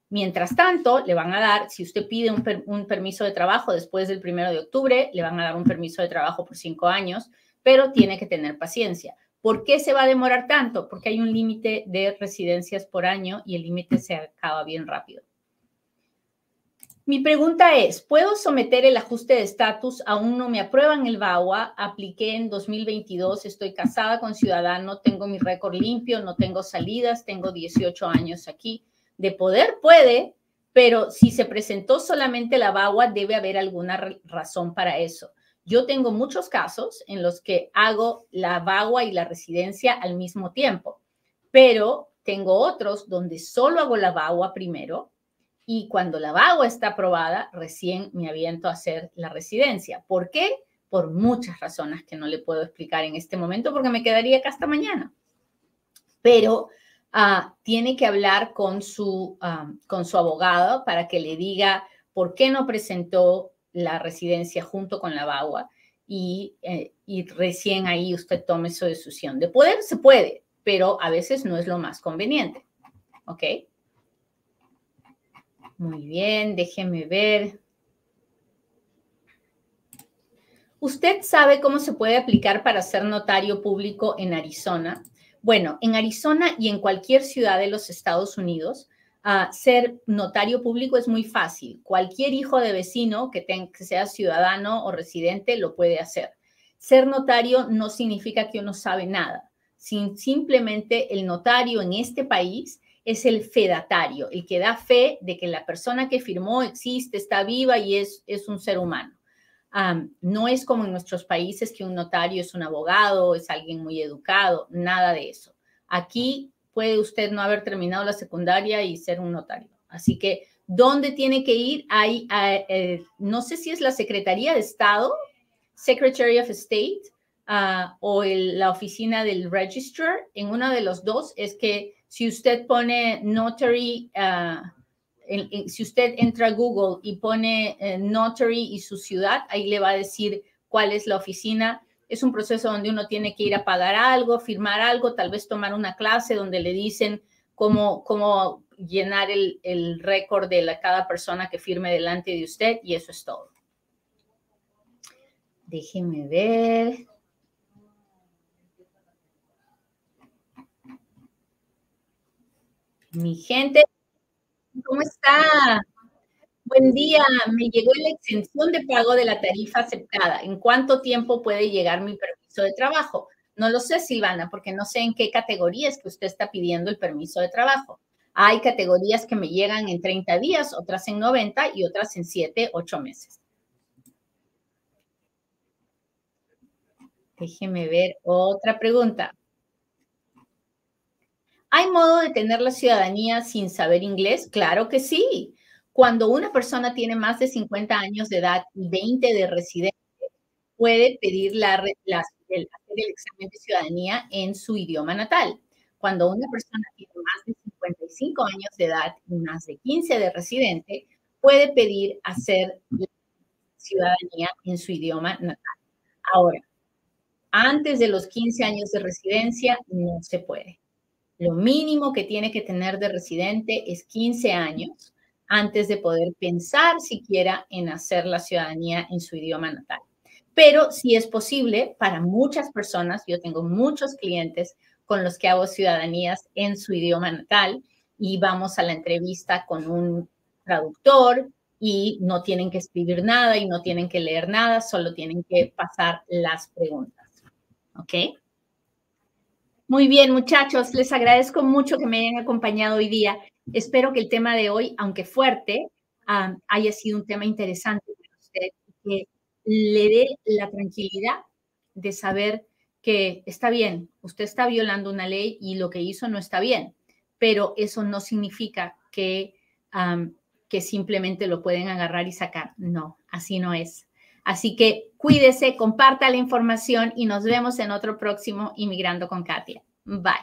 Mientras 0.09 0.57
tanto, 0.57 1.05
le 1.05 1.13
van 1.13 1.33
a 1.33 1.39
dar, 1.39 1.69
si 1.69 1.83
usted 1.83 2.05
pide 2.05 2.31
un, 2.31 2.85
permiso 2.85 3.23
de 3.23 3.31
trabajo 3.31 3.71
después 3.71 4.09
del 4.09 4.19
primero 4.19 4.51
de 4.51 4.59
octubre, 4.59 5.09
le 5.13 5.21
van 5.21 5.39
a 5.39 5.45
dar 5.45 5.55
un 5.55 5.63
permiso 5.63 6.01
de 6.01 6.09
trabajo 6.09 6.43
por 6.43 6.57
cinco 6.57 6.87
años, 6.87 7.31
pero 7.63 7.93
tiene 7.93 8.19
que 8.19 8.25
tener 8.25 8.57
paciencia. 8.57 9.15
¿Por 9.45 9.63
qué 9.63 9.79
se 9.79 9.93
va 9.93 10.01
a 10.01 10.07
demorar 10.07 10.47
tanto? 10.47 10.89
Porque 10.89 11.09
hay 11.09 11.21
un 11.21 11.31
límite 11.31 11.83
de 11.85 12.17
residencias 12.19 12.87
por 12.87 13.05
año 13.05 13.43
y 13.45 13.55
el 13.55 13.61
límite 13.61 13.99
se 13.99 14.15
acaba 14.15 14.63
bien 14.63 14.87
rápido. 14.87 15.21
Mi 17.05 17.19
pregunta 17.19 17.77
es, 17.77 18.01
¿puedo 18.01 18.35
someter 18.35 18.85
el 18.85 18.97
ajuste 18.97 19.35
de 19.35 19.43
estatus? 19.43 20.01
Aún 20.07 20.39
no 20.39 20.49
me 20.49 20.59
aprueban 20.59 21.05
el 21.05 21.19
VAWA, 21.19 21.75
apliqué 21.77 22.35
en 22.35 22.49
2022, 22.49 23.45
estoy 23.45 23.75
casada 23.75 24.19
con 24.19 24.33
ciudadano, 24.33 24.97
tengo 24.97 25.27
mi 25.27 25.37
récord 25.37 25.75
limpio, 25.75 26.21
no 26.21 26.35
tengo 26.35 26.63
salidas, 26.63 27.23
tengo 27.23 27.51
18 27.51 28.07
años 28.07 28.47
aquí. 28.47 28.83
De 29.15 29.31
poder 29.31 29.75
puede, 29.79 30.33
pero 30.73 31.11
si 31.11 31.29
se 31.29 31.45
presentó 31.45 31.99
solamente 31.99 32.57
la 32.57 32.71
VAWA, 32.71 33.11
debe 33.11 33.35
haber 33.35 33.59
alguna 33.59 34.17
razón 34.23 34.73
para 34.73 34.97
eso. 34.97 35.29
Yo 35.65 35.87
tengo 35.87 36.11
muchos 36.11 36.47
casos 36.47 37.03
en 37.07 37.23
los 37.23 37.41
que 37.41 37.71
hago 37.73 38.27
la 38.29 38.59
VAWA 38.59 39.03
y 39.03 39.11
la 39.11 39.25
residencia 39.25 39.93
al 39.93 40.15
mismo 40.15 40.51
tiempo, 40.51 41.01
pero 41.49 42.09
tengo 42.21 42.53
otros 42.53 43.09
donde 43.09 43.39
solo 43.39 43.79
hago 43.79 43.97
la 43.97 44.11
VAWA 44.11 44.53
primero 44.53 45.11
y 45.65 45.87
cuando 45.87 46.19
la 46.19 46.31
VAWA 46.31 46.67
está 46.67 46.89
aprobada, 46.89 47.49
recién 47.51 48.11
me 48.13 48.29
aviento 48.29 48.67
a 48.67 48.73
hacer 48.73 49.11
la 49.15 49.29
residencia. 49.29 50.03
¿Por 50.07 50.29
qué? 50.29 50.55
Por 50.89 51.11
muchas 51.11 51.59
razones 51.59 52.03
que 52.03 52.15
no 52.15 52.27
le 52.27 52.37
puedo 52.37 52.61
explicar 52.61 53.03
en 53.03 53.15
este 53.15 53.35
momento 53.35 53.73
porque 53.73 53.89
me 53.89 54.03
quedaría 54.03 54.37
acá 54.37 54.49
hasta 54.49 54.67
mañana. 54.67 55.11
Pero 56.21 56.69
ah, 57.11 57.55
tiene 57.63 57.95
que 57.95 58.05
hablar 58.05 58.53
con 58.53 58.83
su, 58.83 59.39
ah, 59.41 59.71
con 59.87 60.05
su 60.05 60.19
abogado 60.19 60.85
para 60.85 61.07
que 61.07 61.19
le 61.19 61.35
diga 61.35 61.87
por 62.13 62.35
qué 62.35 62.51
no 62.51 62.67
presentó 62.67 63.51
la 63.75 63.99
residencia 63.99 64.63
junto 64.63 64.99
con 64.99 65.15
la 65.15 65.25
VAWA 65.25 65.69
y, 66.07 66.55
eh, 66.61 66.93
y 67.05 67.27
recién 67.27 67.87
ahí 67.87 68.13
usted 68.13 68.43
tome 68.45 68.71
su 68.71 68.85
decisión. 68.85 69.37
De 69.39 69.49
poder 69.49 69.83
se 69.83 69.97
puede, 69.97 70.43
pero 70.63 70.97
a 71.01 71.09
veces 71.09 71.43
no 71.45 71.57
es 71.57 71.67
lo 71.67 71.77
más 71.77 71.99
conveniente. 71.99 72.65
¿Ok? 73.25 73.43
Muy 75.77 76.05
bien, 76.05 76.55
déjeme 76.55 77.05
ver. 77.05 77.59
¿Usted 80.79 81.21
sabe 81.21 81.59
cómo 81.59 81.79
se 81.79 81.93
puede 81.93 82.15
aplicar 82.15 82.63
para 82.63 82.81
ser 82.81 83.03
notario 83.03 83.61
público 83.61 84.15
en 84.17 84.33
Arizona? 84.33 85.03
Bueno, 85.41 85.77
en 85.81 85.95
Arizona 85.95 86.55
y 86.57 86.69
en 86.69 86.79
cualquier 86.79 87.23
ciudad 87.23 87.59
de 87.59 87.67
los 87.67 87.89
Estados 87.89 88.37
Unidos, 88.37 88.87
ser 89.51 90.01
notario 90.05 90.61
público 90.61 90.97
es 90.97 91.07
muy 91.07 91.23
fácil. 91.23 91.81
Cualquier 91.83 92.33
hijo 92.33 92.59
de 92.59 92.71
vecino 92.71 93.31
que, 93.31 93.45
sea 93.79 94.05
ciudadano 94.05 94.85
o 94.85 94.91
residente 94.91 95.57
lo 95.57 95.75
puede 95.75 95.99
hacer. 95.99 96.31
Ser 96.77 97.07
notario 97.07 97.67
no 97.67 97.89
significa 97.89 98.51
que 98.51 98.59
uno 98.59 98.73
sabe 98.73 99.07
nada. 99.07 99.49
Simplemente 99.77 101.13
el 101.13 101.25
notario 101.25 101.81
en 101.81 101.93
este 101.93 102.23
país 102.23 102.79
es 103.03 103.25
el 103.25 103.43
fedatario, 103.43 104.29
el 104.29 104.45
que 104.45 104.59
da 104.59 104.77
fe 104.77 105.17
de 105.21 105.37
que 105.37 105.47
la 105.47 105.65
persona 105.65 106.07
que 106.07 106.19
firmó 106.19 106.61
existe, 106.61 107.17
está 107.17 107.43
viva 107.43 107.77
y 107.79 107.95
es 107.95 108.47
un 108.47 108.59
ser 108.59 108.77
humano. 108.77 109.15
no 110.21 110.47
es 110.47 110.65
como 110.65 110.85
en 110.85 110.91
nuestros 110.91 111.25
países 111.25 111.73
que 111.75 111.83
un 111.83 111.95
notario 111.95 112.41
es 112.41 112.53
un 112.53 112.61
abogado, 112.61 113.33
es 113.33 113.49
alguien 113.49 113.83
muy 113.83 114.01
educado, 114.01 114.67
nada 114.69 115.13
de 115.13 115.29
eso. 115.29 115.55
Aquí 115.87 116.51
puede 116.75 116.99
usted 116.99 117.31
no 117.31 117.41
haber 117.41 117.63
terminado 117.63 118.03
la 118.03 118.11
secundaria 118.11 118.83
y 118.83 118.97
ser 118.97 119.21
un 119.21 119.31
notario. 119.31 119.69
Así 119.87 120.19
que, 120.19 120.45
¿dónde 120.67 121.13
tiene 121.13 121.45
que 121.45 121.53
ir? 121.53 121.85
Hay, 121.89 122.27
eh, 122.67 123.01
no 123.17 123.41
sé 123.41 123.55
si 123.55 123.71
es 123.71 123.79
la 123.79 123.91
Secretaría 123.91 124.53
de 124.53 124.59
Estado, 124.59 125.15
Secretary 125.73 126.37
of 126.37 126.49
State, 126.49 127.01
ah, 127.47 127.95
o 128.01 128.25
la 128.25 128.71
oficina 128.71 129.23
del 129.23 129.49
Registrar. 129.49 130.19
En 130.33 130.47
uno 130.47 130.69
de 130.69 130.81
los 130.81 131.05
dos 131.05 131.33
es 131.37 131.55
que 131.55 131.95
si 132.09 132.27
usted 132.27 132.67
pone 132.67 133.21
notary, 133.23 134.11
ah, 134.13 134.73
si 135.67 135.81
usted 135.81 136.15
entra 136.17 136.47
a 136.47 136.51
Google 136.51 136.99
y 137.03 137.15
pone 137.15 137.77
eh, 137.79 137.97
notary 137.97 138.63
y 138.73 138.79
su 138.79 138.97
ciudad, 138.97 139.43
ahí 139.47 139.67
le 139.67 139.79
va 139.79 139.91
a 139.91 139.97
decir 139.97 140.43
cuál 140.67 140.91
es 140.91 141.07
la 141.07 141.15
oficina. 141.15 141.84
Es 142.07 142.23
un 142.23 142.31
proceso 142.31 142.71
donde 142.71 142.89
uno 142.89 143.07
tiene 143.07 143.35
que 143.35 143.43
ir 143.43 143.55
a 143.55 143.65
pagar 143.65 143.95
algo, 143.95 144.39
firmar 144.39 144.79
algo, 144.81 145.15
tal 145.15 145.31
vez 145.31 145.47
tomar 145.47 145.73
una 145.73 145.95
clase 145.95 146.35
donde 146.35 146.59
le 146.59 146.71
dicen 146.71 147.23
cómo, 147.55 148.03
cómo 148.03 148.63
llenar 148.77 149.31
el, 149.31 149.59
el 149.63 149.99
récord 149.99 150.49
de 150.49 150.61
la, 150.61 150.79
cada 150.79 151.07
persona 151.07 151.49
que 151.49 151.59
firme 151.59 151.91
delante 151.91 152.31
de 152.31 152.43
usted 152.43 152.79
y 152.83 152.95
eso 152.95 153.11
es 153.11 153.23
todo. 153.23 153.49
Déjeme 155.65 156.27
ver. 156.27 157.07
Mi 163.11 163.35
gente, 163.35 163.83
¿cómo 164.83 165.01
está? 165.01 165.81
Buen 166.67 166.93
día, 166.93 167.23
me 167.51 167.69
llegó 167.69 167.91
la 167.93 168.09
extensión 168.09 168.71
de 168.71 168.83
pago 168.85 169.13
de 169.13 169.23
la 169.23 169.39
tarifa 169.39 169.81
aceptada. 169.81 170.41
¿En 170.41 170.59
cuánto 170.59 170.99
tiempo 170.99 171.43
puede 171.43 171.69
llegar 171.69 172.01
mi 172.01 172.17
permiso 172.17 172.63
de 172.63 172.73
trabajo? 172.73 173.27
No 173.55 173.69
lo 173.69 173.79
sé, 173.79 173.99
Silvana, 173.99 174.49
porque 174.49 174.73
no 174.73 174.83
sé 174.83 175.01
en 175.01 175.13
qué 175.13 175.29
categorías 175.29 175.99
que 175.99 176.07
usted 176.07 176.25
está 176.25 176.49
pidiendo 176.49 176.89
el 176.89 176.97
permiso 176.97 177.39
de 177.39 177.49
trabajo. 177.49 177.99
Hay 178.33 178.61
categorías 178.61 179.27
que 179.27 179.35
me 179.35 179.47
llegan 179.49 179.89
en 179.89 180.01
30 180.01 180.39
días, 180.39 180.73
otras 180.73 181.07
en 181.07 181.19
90 181.19 181.69
y 181.75 181.85
otras 181.85 182.17
en 182.17 182.25
7, 182.25 182.71
8 182.73 182.99
meses. 182.99 183.39
Déjeme 187.37 187.87
ver 187.87 188.17
otra 188.23 188.79
pregunta. 188.79 189.35
¿Hay 191.69 191.91
modo 191.91 192.21
de 192.21 192.31
tener 192.31 192.59
la 192.61 192.71
ciudadanía 192.71 193.41
sin 193.41 193.69
saber 193.69 194.01
inglés? 194.01 194.49
Claro 194.51 194.89
que 194.89 194.99
sí. 194.99 195.54
Cuando 195.95 196.27
una 196.27 196.51
persona 196.51 196.93
tiene 196.93 197.15
más 197.15 197.39
de 197.39 197.47
50 197.47 197.97
años 197.97 198.27
de 198.27 198.39
edad 198.39 198.65
y 198.73 198.89
20 198.89 199.33
de 199.33 199.47
residencia, 199.47 200.27
puede 200.75 201.17
pedir 201.21 201.55
la, 201.55 201.75
el, 202.05 202.17
el 202.49 203.09
examen 203.09 203.47
de 203.49 203.57
ciudadanía 203.57 204.25
en 204.29 204.55
su 204.55 204.75
idioma 204.75 205.13
natal. 205.13 205.57
Cuando 205.97 206.29
una 206.29 206.49
persona 206.51 206.83
tiene 206.97 207.13
más 207.15 207.45
de 207.45 207.53
55 207.63 208.43
años 208.43 208.69
de 208.77 208.85
edad 208.87 209.15
y 209.29 209.35
más 209.35 209.67
de 209.67 209.77
15 209.77 210.19
de 210.19 210.31
residente, 210.33 211.07
puede 211.39 211.71
pedir 211.71 212.19
hacer 212.25 212.81
la 212.89 213.07
ciudadanía 213.77 214.49
en 214.65 214.77
su 214.77 214.91
idioma 214.91 215.35
natal. 215.35 215.79
Ahora, 216.33 216.59
antes 217.51 217.99
de 217.99 218.09
los 218.09 218.27
15 218.27 218.65
años 218.65 218.91
de 218.91 218.99
residencia, 218.99 219.79
no 219.87 220.21
se 220.21 220.39
puede. 220.39 220.77
Lo 221.37 221.53
mínimo 221.53 222.11
que 222.11 222.25
tiene 222.25 222.51
que 222.51 222.59
tener 222.59 222.99
de 222.99 223.07
residente 223.07 223.89
es 223.89 224.03
15 224.03 224.51
años 224.51 225.13
antes 225.47 225.87
de 225.87 225.97
poder 225.97 226.33
pensar 226.39 226.99
siquiera 226.99 227.65
en 227.69 227.89
hacer 227.89 228.25
la 228.25 228.39
ciudadanía 228.39 229.07
en 229.09 229.19
su 229.19 229.35
idioma 229.35 229.71
natal. 229.71 229.99
Pero 230.53 230.91
si 230.91 231.15
es 231.15 231.27
posible, 231.27 231.95
para 231.99 232.21
muchas 232.21 232.71
personas, 232.71 233.23
yo 233.27 233.39
tengo 233.41 233.63
muchos 233.63 234.15
clientes 234.15 234.75
con 235.05 235.23
los 235.23 235.37
que 235.37 235.49
hago 235.49 235.67
ciudadanías 235.67 236.49
en 236.55 236.77
su 236.77 236.93
idioma 236.93 237.31
natal 237.31 237.83
y 238.17 238.37
vamos 238.37 238.79
a 238.79 238.83
la 238.83 238.93
entrevista 238.93 239.65
con 239.67 239.89
un 239.89 240.29
traductor 240.63 241.49
y 241.79 242.17
no 242.21 242.41
tienen 242.41 242.71
que 242.71 242.77
escribir 242.77 243.23
nada 243.23 243.57
y 243.57 243.67
no 243.67 243.81
tienen 243.81 244.09
que 244.09 244.19
leer 244.19 244.47
nada, 244.47 244.81
solo 244.81 245.13
tienen 245.13 245.43
que 245.43 245.73
pasar 245.75 246.21
las 246.27 246.69
preguntas. 246.69 247.43
¿Ok? 247.97 248.37
Muy 249.87 250.07
bien, 250.07 250.31
muchachos, 250.31 250.93
les 250.93 251.11
agradezco 251.11 251.61
mucho 251.61 251.97
que 251.97 252.07
me 252.07 252.19
hayan 252.19 252.41
acompañado 252.41 252.95
hoy 252.95 253.09
día. 253.09 253.37
Espero 253.73 254.13
que 254.13 254.19
el 254.19 254.29
tema 254.29 254.55
de 254.55 254.69
hoy, 254.69 254.95
aunque 254.97 255.25
fuerte, 255.25 255.87
haya 256.67 256.91
sido 256.91 257.19
un 257.19 257.25
tema 257.25 257.45
interesante 257.45 258.05
para 258.05 258.39
usted, 258.39 258.67
que 259.03 259.27
le 259.63 260.09
dé 260.09 260.25
la 260.45 260.69
tranquilidad 260.69 261.39
de 261.93 262.11
saber 262.11 262.65
que 263.01 263.43
está 263.45 263.69
bien, 263.69 264.09
usted 264.21 264.43
está 264.43 264.67
violando 264.67 265.11
una 265.11 265.27
ley 265.27 265.57
y 265.61 265.75
lo 265.75 265.89
que 265.89 266.01
hizo 266.01 266.27
no 266.27 266.39
está 266.39 266.59
bien, 266.59 266.95
pero 267.37 267.73
eso 267.77 268.03
no 268.03 268.19
significa 268.19 268.97
que, 269.11 269.53
que 270.67 270.81
simplemente 270.81 271.47
lo 271.47 271.61
pueden 271.61 271.87
agarrar 271.87 272.27
y 272.27 272.31
sacar. 272.31 272.73
No, 272.77 273.19
así 273.29 273.59
no 273.59 273.73
es. 273.73 274.07
Así 274.43 274.75
que 274.75 275.11
cuídese, 275.17 275.75
comparta 275.75 276.29
la 276.29 276.37
información 276.37 277.13
y 277.15 277.25
nos 277.25 277.43
vemos 277.43 277.79
en 277.79 277.91
otro 277.91 278.17
próximo 278.17 278.73
Inmigrando 278.75 279.27
con 279.27 279.43
Katia. 279.43 279.83
Bye. 280.05 280.33